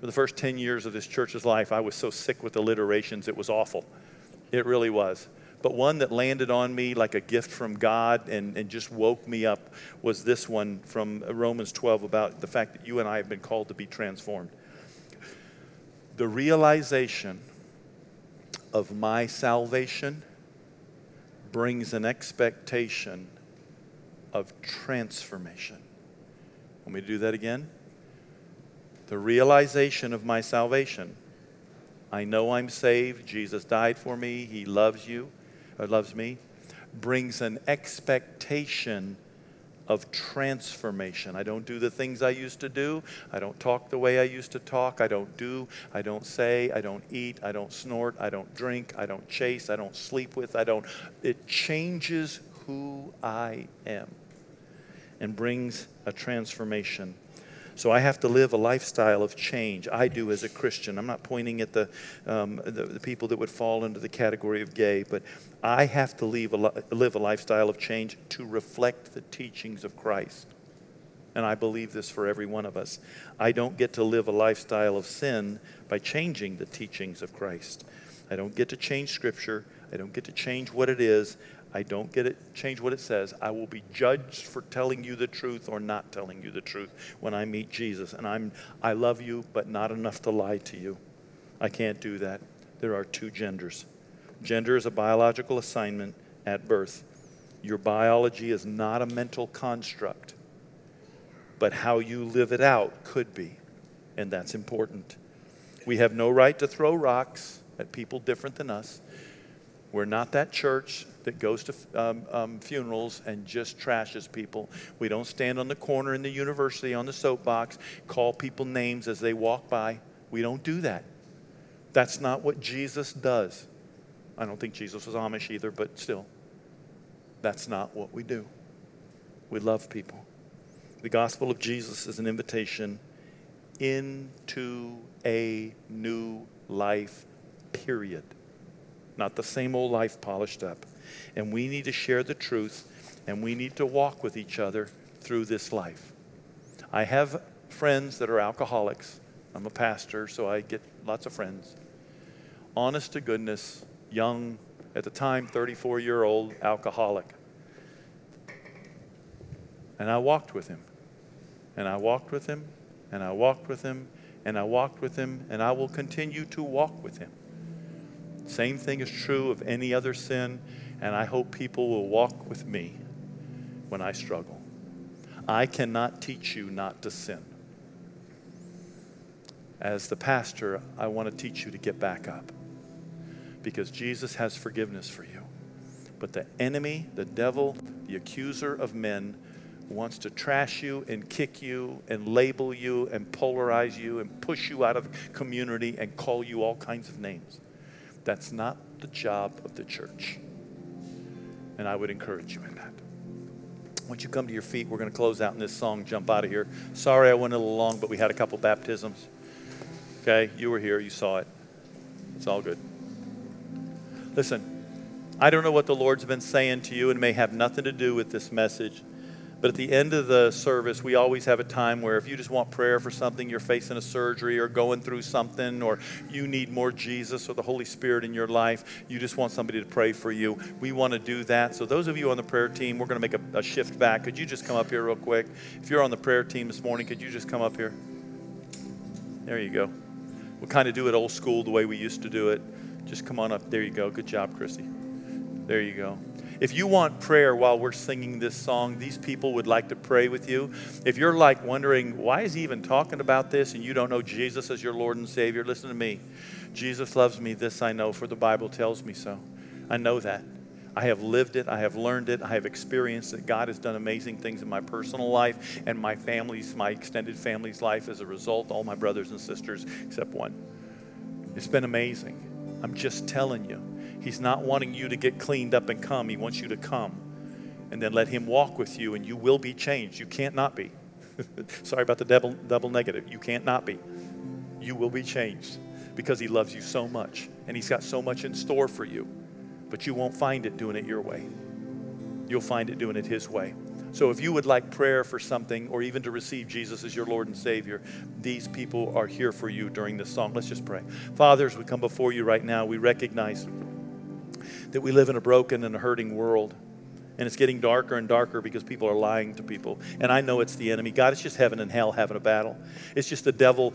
For 0.01 0.07
the 0.07 0.13
first 0.13 0.37
10 0.37 0.59
years 0.59 0.85
of 0.85 0.93
this 0.93 1.07
church's 1.07 1.47
life, 1.47 1.73
I 1.73 1.81
was 1.81 1.95
so 1.95 2.11
sick 2.11 2.43
with 2.43 2.57
alliterations, 2.57 3.27
it 3.27 3.37
was 3.37 3.49
awful. 3.49 3.87
It 4.53 4.67
really 4.67 4.91
was 4.91 5.29
but 5.63 5.75
one 5.75 5.99
that 5.99 6.13
landed 6.13 6.51
on 6.51 6.75
me 6.75 6.95
like 6.95 7.15
a 7.15 7.21
gift 7.21 7.51
from 7.51 7.79
God 7.79 8.29
and, 8.29 8.57
and 8.57 8.69
just 8.69 8.93
woke 8.93 9.27
me 9.27 9.47
up 9.47 9.73
was 10.03 10.25
this 10.25 10.49
one 10.49 10.81
from 10.85 11.21
Romans 11.29 11.73
12 11.73 12.03
about 12.03 12.41
the 12.41 12.47
fact 12.47 12.73
that 12.75 12.87
you 12.87 13.01
and 13.01 13.09
I 13.09 13.17
have 13.17 13.29
been 13.29 13.41
called 13.41 13.69
to 13.69 13.75
be 13.75 13.87
transformed. 13.87 14.51
The 16.17 16.29
realization 16.29 17.41
of 18.73 18.95
my 18.95 19.27
salvation 19.27 20.23
brings 21.53 21.95
an 21.95 22.05
expectation 22.05 23.27
of 24.33 24.53
transformation. 24.61 25.79
Want 26.85 26.95
me 26.95 27.01
to 27.01 27.07
do 27.07 27.19
that 27.19 27.35
again? 27.35 27.69
The 29.07 29.19
realization 29.19 30.13
of 30.13 30.25
my 30.25 30.41
salvation. 30.41 31.17
I 32.13 32.25
know 32.25 32.53
I'm 32.53 32.69
saved. 32.69 33.27
Jesus 33.27 33.65
died 33.65 33.99
for 33.99 34.17
me. 34.17 34.45
He 34.45 34.65
loves 34.65 35.09
you 35.09 35.31
or 35.79 35.87
loves 35.87 36.14
me, 36.14 36.39
brings 37.01 37.41
an 37.41 37.59
expectation 37.66 39.16
of 39.89 40.11
transformation. 40.11 41.37
I 41.37 41.43
don't 41.43 41.64
do 41.64 41.79
the 41.79 41.91
things 41.91 42.22
I 42.22 42.31
used 42.31 42.61
to 42.61 42.68
do. 42.68 43.03
I 43.33 43.39
don't 43.39 43.59
talk 43.61 43.89
the 43.89 43.99
way 43.99 44.18
I 44.18 44.24
used 44.24 44.53
to 44.53 44.59
talk. 44.59 45.01
I 45.01 45.07
don't 45.07 45.35
do, 45.37 45.68
I 45.95 46.03
don't 46.03 46.27
say, 46.27 46.70
I 46.72 46.81
don't 46.81 47.05
eat, 47.11 47.39
I 47.43 47.53
don't 47.53 47.72
snort, 47.72 48.16
I 48.18 48.31
don't 48.31 48.53
drink, 48.55 48.95
I 48.97 49.07
don't 49.07 49.29
chase, 49.29 49.70
I 49.70 49.77
don't 49.77 49.95
sleep 49.95 50.37
with, 50.37 50.57
I 50.57 50.64
don't. 50.64 50.85
It 51.22 51.47
changes 51.47 52.41
who 52.66 53.12
I 53.22 53.68
am 53.87 54.09
and 55.20 55.37
brings 55.37 55.87
a 56.05 56.12
transformation. 56.12 57.14
So 57.77 57.93
I 57.93 58.01
have 58.01 58.18
to 58.20 58.29
live 58.29 58.55
a 58.55 58.57
lifestyle 58.57 59.22
of 59.22 59.37
change. 59.37 59.87
I 59.93 60.09
do 60.09 60.31
as 60.33 60.43
a 60.43 60.49
Christian. 60.49 60.99
I'm 60.99 61.07
not 61.07 61.22
pointing 61.22 61.61
at 61.61 61.74
the, 61.74 61.91
um, 62.27 62.57
the, 62.64 62.85
the, 62.85 63.01
people 63.01 63.29
that 63.29 63.39
would 63.39 63.51
fall 63.51 63.85
into 63.85 64.01
the 64.01 64.09
category 64.09 64.62
of 64.62 64.72
gay, 64.72 65.05
but 65.09 65.22
I 65.62 65.85
have 65.85 66.16
to 66.16 66.24
live 66.24 66.55
a, 66.55 66.72
live 66.91 67.16
a 67.16 67.18
lifestyle 67.18 67.68
of 67.68 67.77
change 67.77 68.16
to 68.31 68.47
reflect 68.47 69.12
the 69.12 69.20
teachings 69.20 69.85
of 69.85 69.95
Christ. 69.95 70.47
And 71.35 71.45
I 71.45 71.55
believe 71.55 71.93
this 71.93 72.09
for 72.09 72.27
every 72.27 72.47
one 72.47 72.64
of 72.64 72.79
us. 72.79 72.99
I 73.39 73.53
don't 73.53 73.77
get 73.77 73.93
to 73.95 74.05
live 74.05 74.29
a 74.29 74.33
lifestyle 74.33 74.97
of 74.97 75.05
sin 75.05 75.61
by 75.87 75.99
changing 75.99 76.57
the 76.57 76.64
teachings 76.64 77.20
of 77.20 77.35
Christ. 77.35 77.85
I 78.31 78.37
don't 78.37 78.55
get 78.55 78.70
to 78.70 78.77
change 78.79 79.11
Scripture. 79.11 79.66
I 79.93 79.99
don't 79.99 80.14
get 80.14 80.24
to 80.24 80.33
change 80.33 80.72
what 80.72 80.89
it 80.89 81.01
is. 81.01 81.37
I 81.77 81.83
don't 81.83 82.11
get 82.11 82.24
it, 82.24 82.39
change 82.55 82.81
what 82.81 82.95
it 82.95 83.01
says. 83.01 83.35
I 83.43 83.51
will 83.51 83.66
be 83.66 83.83
judged 83.93 84.47
for 84.47 84.62
telling 84.62 85.05
you 85.05 85.14
the 85.14 85.27
truth 85.27 85.68
or 85.68 85.79
not 85.79 86.11
telling 86.11 86.43
you 86.43 86.51
the 86.51 86.62
truth 86.62 86.89
when 87.20 87.35
I 87.35 87.45
meet 87.45 87.68
Jesus. 87.68 88.14
And 88.14 88.27
I'm, 88.27 88.51
I 88.83 88.95
love 88.95 89.20
you, 89.20 89.45
but 89.53 89.68
not 89.68 89.91
enough 89.91 90.22
to 90.22 90.31
lie 90.31 90.57
to 90.57 90.79
you. 90.79 90.97
I 91.61 91.68
can't 91.68 92.01
do 92.01 92.16
that. 92.16 92.41
There 92.81 92.95
are 92.95 93.05
two 93.05 93.31
genders. 93.31 93.85
Gender 94.43 94.77
is 94.77 94.87
a 94.87 94.91
biological 94.91 95.59
assignment 95.59 96.14
at 96.47 96.66
birth. 96.66 97.05
Your 97.61 97.77
biology 97.77 98.53
is 98.53 98.64
not 98.64 99.03
a 99.03 99.07
mental 99.07 99.47
construct, 99.49 100.33
but 101.59 101.74
how 101.74 101.99
you 101.99 102.24
live 102.24 102.53
it 102.53 102.62
out 102.62 103.05
could 103.05 103.35
be, 103.35 103.55
and 104.16 104.31
that's 104.31 104.55
important. 104.55 105.16
We 105.85 105.99
have 105.99 106.14
no 106.14 106.31
right 106.31 106.59
to 106.59 106.66
throw 106.66 106.95
rocks 106.95 107.61
at 107.79 107.93
people 107.93 108.18
different 108.18 108.57
than 108.57 108.70
us. 108.70 109.03
We're 109.93 110.07
not 110.07 110.33
that 110.33 110.53
church 110.53 111.07
that 111.27 111.41
goes 111.41 111.64
to 111.64 111.74
um, 111.95 112.22
um, 112.31 112.61
funerals 112.61 113.20
and 113.27 113.45
just 113.45 113.79
trashes 113.79 114.31
people. 114.31 114.70
We 115.01 115.09
don't 115.09 115.27
stand 115.27 115.59
on 115.59 115.66
the 115.66 115.74
corner 115.74 116.14
in 116.14 116.22
the 116.22 116.31
university 116.31 116.95
on 116.95 117.05
the 117.05 117.12
soapbox, 117.12 117.79
call 118.07 118.33
people 118.33 118.64
names 118.64 119.09
as 119.09 119.18
they 119.18 119.35
walk 119.35 119.68
by. 119.68 119.99
We 120.31 120.41
don't 120.41 120.62
do 120.62 120.81
that. 120.83 121.03
That's 121.93 122.20
not 122.20 122.43
what 122.43 122.61
Jesus 122.61 123.12
does. 123.12 123.66
I 124.39 124.47
don't 124.47 124.61
think 124.61 124.72
Jesus 124.72 125.05
was 125.05 125.16
Amish 125.16 125.51
either, 125.51 125.72
but 125.72 125.99
still, 125.99 126.27
that's 127.43 127.66
not 127.66 127.95
what 127.97 128.14
we 128.14 128.22
do. 128.22 128.47
We 129.51 129.59
love 129.59 129.91
people. 129.91 130.24
The 131.03 131.09
gospel 131.09 131.51
of 131.51 131.59
Jesus 131.59 132.07
is 132.07 132.20
an 132.20 132.29
invitation 132.29 133.01
into 133.81 134.97
a 135.24 135.74
new 135.89 136.47
life, 136.68 137.27
period. 137.72 138.22
Not 139.16 139.35
the 139.35 139.43
same 139.43 139.74
old 139.74 139.91
life 139.91 140.20
polished 140.20 140.62
up. 140.62 140.87
And 141.35 141.53
we 141.53 141.69
need 141.69 141.85
to 141.85 141.93
share 141.93 142.23
the 142.23 142.35
truth 142.35 142.89
and 143.27 143.43
we 143.43 143.55
need 143.55 143.77
to 143.77 143.87
walk 143.87 144.23
with 144.23 144.37
each 144.37 144.59
other 144.59 144.89
through 145.21 145.47
this 145.47 145.73
life. 145.73 146.13
I 146.93 147.05
have 147.05 147.43
friends 147.69 148.19
that 148.19 148.31
are 148.31 148.41
alcoholics. 148.41 149.21
I'm 149.55 149.67
a 149.67 149.71
pastor, 149.71 150.29
so 150.29 150.49
I 150.49 150.61
get 150.61 150.81
lots 151.05 151.27
of 151.27 151.33
friends. 151.33 151.75
Honest 152.77 153.13
to 153.15 153.21
goodness, 153.21 153.85
young, 154.11 154.59
at 154.95 155.05
the 155.05 155.11
time, 155.11 155.47
34 155.47 156.01
year 156.01 156.25
old 156.25 156.55
alcoholic. 156.63 157.27
And 159.99 160.11
I 160.11 160.19
walked 160.19 160.55
with 160.55 160.69
him. 160.69 160.83
And 161.77 161.89
I 161.89 161.97
walked 161.97 162.33
with 162.33 162.47
him. 162.47 162.67
And 163.13 163.23
I 163.23 163.33
walked 163.33 163.69
with 163.69 163.83
him. 163.83 164.09
And 164.45 164.59
I 164.59 164.63
walked 164.63 165.01
with 165.01 165.17
him. 165.17 165.45
And 165.51 165.63
I 165.63 165.73
will 165.73 165.89
continue 165.89 166.45
to 166.47 166.63
walk 166.63 167.03
with 167.03 167.19
him. 167.19 167.31
Same 168.47 168.79
thing 168.79 169.01
is 169.01 169.11
true 169.11 169.51
of 169.51 169.63
any 169.63 169.93
other 169.93 170.15
sin. 170.15 170.61
And 171.01 171.14
I 171.14 171.24
hope 171.24 171.51
people 171.51 171.88
will 171.88 172.09
walk 172.09 172.49
with 172.49 172.66
me 172.66 172.97
when 173.88 174.01
I 174.01 174.12
struggle. 174.12 174.61
I 175.49 175.66
cannot 175.66 176.20
teach 176.20 176.57
you 176.57 176.70
not 176.70 177.03
to 177.03 177.11
sin. 177.11 177.44
As 179.80 180.09
the 180.09 180.16
pastor, 180.16 180.80
I 180.99 181.07
want 181.07 181.30
to 181.30 181.36
teach 181.36 181.64
you 181.64 181.70
to 181.70 181.78
get 181.78 182.01
back 182.01 182.28
up 182.28 182.51
because 183.62 183.90
Jesus 183.90 184.34
has 184.36 184.57
forgiveness 184.57 185.09
for 185.09 185.22
you. 185.24 185.42
But 186.18 186.32
the 186.32 186.47
enemy, 186.59 187.07
the 187.14 187.24
devil, 187.24 187.76
the 188.07 188.16
accuser 188.16 188.74
of 188.74 188.94
men, 188.94 189.36
wants 189.88 190.18
to 190.18 190.30
trash 190.30 190.82
you 190.82 191.05
and 191.09 191.28
kick 191.28 191.62
you 191.62 192.03
and 192.09 192.26
label 192.26 192.74
you 192.74 193.09
and 193.09 193.30
polarize 193.30 193.97
you 193.97 194.18
and 194.18 194.40
push 194.40 194.70
you 194.70 194.84
out 194.84 194.97
of 194.97 195.09
community 195.32 195.94
and 195.99 196.16
call 196.16 196.42
you 196.42 196.62
all 196.62 196.76
kinds 196.76 197.09
of 197.09 197.18
names. 197.18 197.61
That's 198.24 198.51
not 198.51 198.76
the 199.01 199.07
job 199.09 199.61
of 199.64 199.74
the 199.76 199.84
church. 199.84 200.38
And 201.79 201.87
I 201.87 201.95
would 201.97 202.11
encourage 202.11 202.55
you 202.55 202.62
in 202.64 202.74
that. 202.77 202.93
Once 204.09 204.22
you 204.22 204.29
come 204.29 204.47
to 204.47 204.53
your 204.53 204.62
feet, 204.62 204.87
we're 204.87 204.99
going 204.99 205.11
to 205.11 205.16
close 205.16 205.41
out 205.41 205.53
in 205.53 205.59
this 205.59 205.72
song, 205.72 206.05
jump 206.05 206.31
out 206.31 206.45
of 206.45 206.51
here. 206.51 206.68
Sorry 206.95 207.29
I 207.29 207.35
went 207.35 207.55
a 207.55 207.59
little 207.59 207.77
long, 207.77 207.99
but 207.99 208.09
we 208.09 208.16
had 208.16 208.31
a 208.31 208.35
couple 208.35 208.57
baptisms. 208.57 209.27
Okay, 210.22 210.51
you 210.57 210.70
were 210.70 210.79
here, 210.79 211.01
you 211.01 211.11
saw 211.11 211.39
it. 211.39 211.47
It's 212.37 212.47
all 212.47 212.62
good. 212.62 212.79
Listen, 214.35 214.85
I 215.41 215.51
don't 215.51 215.64
know 215.64 215.72
what 215.72 215.87
the 215.87 215.95
Lord's 215.95 216.24
been 216.24 216.41
saying 216.41 216.83
to 216.83 216.95
you, 216.95 217.11
and 217.11 217.18
may 217.18 217.33
have 217.33 217.53
nothing 217.53 217.85
to 217.85 217.93
do 217.93 218.14
with 218.14 218.31
this 218.31 218.53
message. 218.53 219.03
But 219.61 219.71
at 219.71 219.75
the 219.75 219.91
end 219.91 220.13
of 220.13 220.27
the 220.27 220.51
service, 220.51 221.03
we 221.03 221.15
always 221.15 221.47
have 221.47 221.61
a 221.61 221.65
time 221.65 222.03
where 222.03 222.19
if 222.19 222.29
you 222.29 222.37
just 222.37 222.51
want 222.51 222.71
prayer 222.71 223.01
for 223.01 223.11
something, 223.11 223.49
you're 223.49 223.59
facing 223.59 223.97
a 223.97 224.03
surgery 224.03 224.59
or 224.59 224.69
going 224.69 225.01
through 225.01 225.23
something, 225.23 225.83
or 225.83 225.99
you 226.31 226.47
need 226.47 226.71
more 226.71 226.93
Jesus 226.93 227.49
or 227.49 227.55
the 227.55 227.63
Holy 227.63 227.87
Spirit 227.87 228.23
in 228.23 228.35
your 228.35 228.49
life, 228.49 229.05
you 229.09 229.19
just 229.19 229.39
want 229.39 229.53
somebody 229.53 229.81
to 229.81 229.87
pray 229.87 230.13
for 230.13 230.31
you. 230.31 230.59
We 230.79 230.93
want 230.93 231.15
to 231.15 231.19
do 231.19 231.43
that. 231.45 231.75
So, 231.75 231.87
those 231.87 232.07
of 232.07 232.19
you 232.19 232.31
on 232.31 232.37
the 232.37 232.43
prayer 232.43 232.69
team, 232.69 232.99
we're 232.99 233.07
going 233.07 233.21
to 233.21 233.29
make 233.29 233.35
a, 233.35 233.59
a 233.59 233.63
shift 233.63 233.99
back. 233.99 234.25
Could 234.25 234.39
you 234.39 234.45
just 234.45 234.67
come 234.67 234.77
up 234.77 234.91
here 234.91 235.05
real 235.05 235.17
quick? 235.17 235.47
If 235.83 235.89
you're 235.89 236.03
on 236.03 236.11
the 236.11 236.17
prayer 236.19 236.45
team 236.45 236.67
this 236.67 236.83
morning, 236.83 237.07
could 237.07 237.23
you 237.23 237.31
just 237.31 237.49
come 237.49 237.63
up 237.63 237.77
here? 237.77 237.95
There 239.45 239.59
you 239.59 239.71
go. 239.71 239.89
We'll 240.61 240.69
kind 240.69 240.89
of 240.89 240.95
do 240.95 241.09
it 241.09 241.15
old 241.15 241.31
school 241.31 241.63
the 241.63 241.71
way 241.71 241.87
we 241.87 241.97
used 241.97 242.23
to 242.23 242.29
do 242.29 242.51
it. 242.51 242.61
Just 243.07 243.25
come 243.25 243.39
on 243.39 243.53
up. 243.53 243.71
There 243.71 243.83
you 243.83 243.91
go. 243.91 244.11
Good 244.11 244.27
job, 244.27 244.55
Christy. 244.57 244.85
There 245.67 245.81
you 245.81 245.95
go. 245.95 246.19
If 246.61 246.73
you 246.73 246.87
want 246.87 247.21
prayer 247.21 247.55
while 247.55 247.79
we're 247.79 247.93
singing 247.93 248.39
this 248.39 248.57
song, 248.57 248.99
these 248.99 249.19
people 249.19 249.55
would 249.55 249.67
like 249.67 249.89
to 249.91 249.97
pray 249.97 250.29
with 250.29 250.49
you. 250.49 250.73
If 251.05 251.19
you're 251.19 251.35
like 251.35 251.63
wondering, 251.65 252.17
why 252.17 252.43
is 252.43 252.55
he 252.55 252.63
even 252.63 252.83
talking 252.83 253.21
about 253.21 253.51
this 253.51 253.75
and 253.75 253.85
you 253.85 253.93
don't 253.93 254.09
know 254.09 254.23
Jesus 254.23 254.71
as 254.71 254.83
your 254.83 254.95
Lord 254.95 255.19
and 255.19 255.29
Savior, 255.29 255.65
listen 255.65 255.89
to 255.89 255.95
me. 255.95 256.21
Jesus 256.73 257.17
loves 257.17 257.41
me, 257.41 257.55
this 257.55 257.83
I 257.83 257.93
know, 257.93 258.13
for 258.13 258.27
the 258.27 258.37
Bible 258.37 258.69
tells 258.69 259.03
me 259.03 259.13
so. 259.13 259.39
I 259.91 259.97
know 259.97 260.21
that. 260.21 260.43
I 260.95 261.03
have 261.05 261.23
lived 261.23 261.57
it. 261.57 261.69
I 261.69 261.81
have 261.81 261.95
learned 261.95 262.31
it. 262.31 262.41
I 262.41 262.49
have 262.49 262.65
experienced 262.65 263.35
it. 263.35 263.45
God 263.45 263.69
has 263.69 263.79
done 263.79 263.97
amazing 263.97 264.39
things 264.39 264.63
in 264.63 264.69
my 264.69 264.81
personal 264.81 265.29
life 265.29 265.83
and 265.87 265.99
my 265.99 266.17
family's, 266.17 266.75
my 266.75 266.91
extended 266.91 267.37
family's 267.37 267.83
life 267.83 268.09
as 268.09 268.21
a 268.21 268.27
result, 268.27 268.71
all 268.71 268.83
my 268.83 268.95
brothers 268.95 269.31
and 269.31 269.39
sisters 269.39 269.85
except 270.07 270.31
one. 270.31 270.55
It's 271.55 271.67
been 271.67 271.85
amazing. 271.85 272.81
I'm 272.83 272.95
just 272.95 273.29
telling 273.29 273.69
you. 273.69 273.83
He's 274.27 274.41
not 274.41 274.62
wanting 274.62 274.93
you 274.93 275.09
to 275.09 275.14
get 275.14 275.39
cleaned 275.39 275.72
up 275.72 275.89
and 275.89 276.03
come. 276.03 276.29
He 276.29 276.37
wants 276.37 276.59
you 276.59 276.66
to 276.66 276.77
come 276.77 277.14
and 277.93 278.03
then 278.03 278.12
let 278.12 278.27
Him 278.27 278.45
walk 278.45 278.77
with 278.77 278.99
you, 278.99 279.14
and 279.14 279.24
you 279.24 279.37
will 279.37 279.57
be 279.57 279.72
changed. 279.72 280.18
You 280.18 280.27
can't 280.27 280.53
not 280.53 280.74
be. 280.74 280.91
Sorry 281.85 282.03
about 282.03 282.18
the 282.18 282.24
double, 282.24 282.53
double 282.66 282.91
negative. 282.91 283.31
You 283.31 283.39
can't 283.39 283.64
not 283.64 283.87
be. 283.87 284.01
You 284.81 284.97
will 284.97 285.11
be 285.11 285.22
changed 285.22 285.79
because 286.16 286.41
He 286.41 286.49
loves 286.49 286.74
you 286.74 286.81
so 286.81 287.07
much, 287.07 287.49
and 287.68 287.77
He's 287.77 287.89
got 287.89 288.03
so 288.03 288.20
much 288.20 288.45
in 288.45 288.53
store 288.53 288.89
for 288.89 289.05
you. 289.05 289.29
But 289.91 290.09
you 290.09 290.12
won't 290.12 290.35
find 290.35 290.66
it 290.66 290.77
doing 290.77 290.97
it 290.97 291.07
your 291.07 291.20
way. 291.20 291.47
You'll 292.49 292.61
find 292.61 292.91
it 292.91 292.99
doing 292.99 293.14
it 293.14 293.27
His 293.27 293.49
way. 293.49 293.77
So 294.11 294.31
if 294.31 294.41
you 294.41 294.53
would 294.53 294.66
like 294.66 294.91
prayer 294.91 295.22
for 295.22 295.39
something 295.39 295.87
or 295.87 296.03
even 296.03 296.20
to 296.24 296.33
receive 296.33 296.66
Jesus 296.66 297.05
as 297.05 297.14
your 297.14 297.27
Lord 297.27 297.47
and 297.47 297.57
Savior, 297.57 298.03
these 298.41 298.66
people 298.66 299.16
are 299.16 299.29
here 299.29 299.53
for 299.53 299.68
you 299.68 299.89
during 299.89 300.16
this 300.16 300.31
song. 300.31 300.53
Let's 300.53 300.68
just 300.68 300.85
pray. 300.85 301.03
Fathers, 301.37 301.77
we 301.77 301.85
come 301.85 302.01
before 302.01 302.33
you 302.33 302.43
right 302.43 302.64
now, 302.64 302.85
we 302.85 302.97
recognize 302.97 303.68
that 304.93 305.01
we 305.01 305.12
live 305.12 305.28
in 305.28 305.37
a 305.37 305.41
broken 305.41 305.84
and 305.84 305.95
a 305.95 305.99
hurting 305.99 306.34
world. 306.34 306.74
And 307.39 307.47
it's 307.47 307.57
getting 307.57 307.80
darker 307.80 308.16
and 308.16 308.26
darker 308.26 308.62
because 308.62 308.82
people 308.82 309.09
are 309.09 309.14
lying 309.14 309.55
to 309.57 309.62
people. 309.62 309.99
And 310.20 310.32
I 310.32 310.41
know 310.41 310.61
it's 310.61 310.74
the 310.76 310.91
enemy. 310.91 311.11
God, 311.11 311.34
it's 311.34 311.43
just 311.43 311.57
heaven 311.57 311.80
and 311.80 311.93
hell 311.93 312.12
having 312.12 312.37
a 312.37 312.41
battle. 312.41 312.78
It's 313.14 313.28
just 313.28 313.45
the 313.45 313.53
devil 313.53 313.93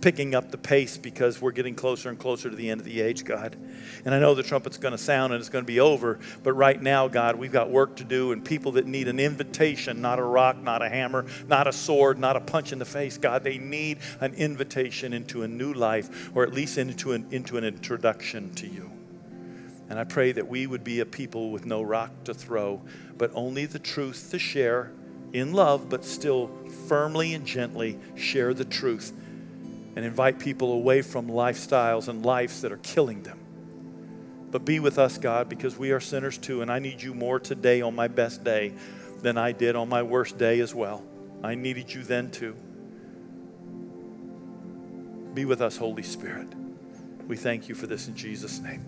picking 0.00 0.34
up 0.34 0.52
the 0.52 0.58
pace 0.58 0.96
because 0.96 1.40
we're 1.40 1.50
getting 1.50 1.74
closer 1.74 2.08
and 2.08 2.18
closer 2.18 2.48
to 2.48 2.54
the 2.54 2.70
end 2.70 2.80
of 2.80 2.84
the 2.84 3.00
age, 3.00 3.24
God. 3.24 3.56
And 4.04 4.14
I 4.14 4.20
know 4.20 4.34
the 4.34 4.44
trumpet's 4.44 4.76
going 4.76 4.92
to 4.92 4.98
sound 4.98 5.32
and 5.32 5.40
it's 5.40 5.48
going 5.48 5.64
to 5.64 5.66
be 5.66 5.80
over. 5.80 6.20
But 6.44 6.52
right 6.52 6.80
now, 6.80 7.08
God, 7.08 7.34
we've 7.34 7.50
got 7.50 7.68
work 7.68 7.96
to 7.96 8.04
do 8.04 8.30
and 8.30 8.44
people 8.44 8.72
that 8.72 8.86
need 8.86 9.08
an 9.08 9.18
invitation, 9.18 10.00
not 10.00 10.20
a 10.20 10.24
rock, 10.24 10.62
not 10.62 10.80
a 10.80 10.88
hammer, 10.88 11.26
not 11.48 11.66
a 11.66 11.72
sword, 11.72 12.18
not 12.18 12.36
a 12.36 12.40
punch 12.40 12.72
in 12.72 12.78
the 12.78 12.84
face. 12.84 13.18
God, 13.18 13.42
they 13.42 13.58
need 13.58 13.98
an 14.20 14.34
invitation 14.34 15.12
into 15.12 15.42
a 15.42 15.48
new 15.48 15.72
life 15.72 16.30
or 16.36 16.44
at 16.44 16.52
least 16.52 16.78
into 16.78 17.10
an, 17.10 17.26
into 17.32 17.56
an 17.56 17.64
introduction 17.64 18.54
to 18.54 18.68
you. 18.68 18.93
And 19.88 19.98
I 19.98 20.04
pray 20.04 20.32
that 20.32 20.48
we 20.48 20.66
would 20.66 20.82
be 20.82 21.00
a 21.00 21.06
people 21.06 21.50
with 21.50 21.66
no 21.66 21.82
rock 21.82 22.10
to 22.24 22.34
throw, 22.34 22.80
but 23.18 23.30
only 23.34 23.66
the 23.66 23.78
truth 23.78 24.28
to 24.30 24.38
share 24.38 24.92
in 25.32 25.52
love, 25.52 25.88
but 25.88 26.04
still 26.04 26.50
firmly 26.88 27.34
and 27.34 27.46
gently 27.46 27.98
share 28.14 28.54
the 28.54 28.64
truth 28.64 29.12
and 29.96 30.04
invite 30.04 30.38
people 30.38 30.72
away 30.72 31.02
from 31.02 31.28
lifestyles 31.28 32.08
and 32.08 32.24
lives 32.24 32.62
that 32.62 32.72
are 32.72 32.78
killing 32.78 33.22
them. 33.22 33.38
But 34.50 34.64
be 34.64 34.78
with 34.78 34.98
us, 34.98 35.18
God, 35.18 35.48
because 35.48 35.76
we 35.76 35.90
are 35.90 36.00
sinners 36.00 36.38
too, 36.38 36.62
and 36.62 36.70
I 36.70 36.78
need 36.78 37.02
you 37.02 37.12
more 37.12 37.40
today 37.40 37.80
on 37.80 37.94
my 37.94 38.08
best 38.08 38.44
day 38.44 38.72
than 39.20 39.36
I 39.36 39.52
did 39.52 39.74
on 39.74 39.88
my 39.88 40.02
worst 40.02 40.38
day 40.38 40.60
as 40.60 40.74
well. 40.74 41.02
I 41.42 41.54
needed 41.54 41.92
you 41.92 42.02
then 42.04 42.30
too. 42.30 42.54
Be 45.34 45.44
with 45.44 45.60
us, 45.60 45.76
Holy 45.76 46.04
Spirit. 46.04 46.48
We 47.26 47.36
thank 47.36 47.68
you 47.68 47.74
for 47.74 47.86
this 47.86 48.06
in 48.06 48.14
Jesus' 48.14 48.60
name. 48.60 48.84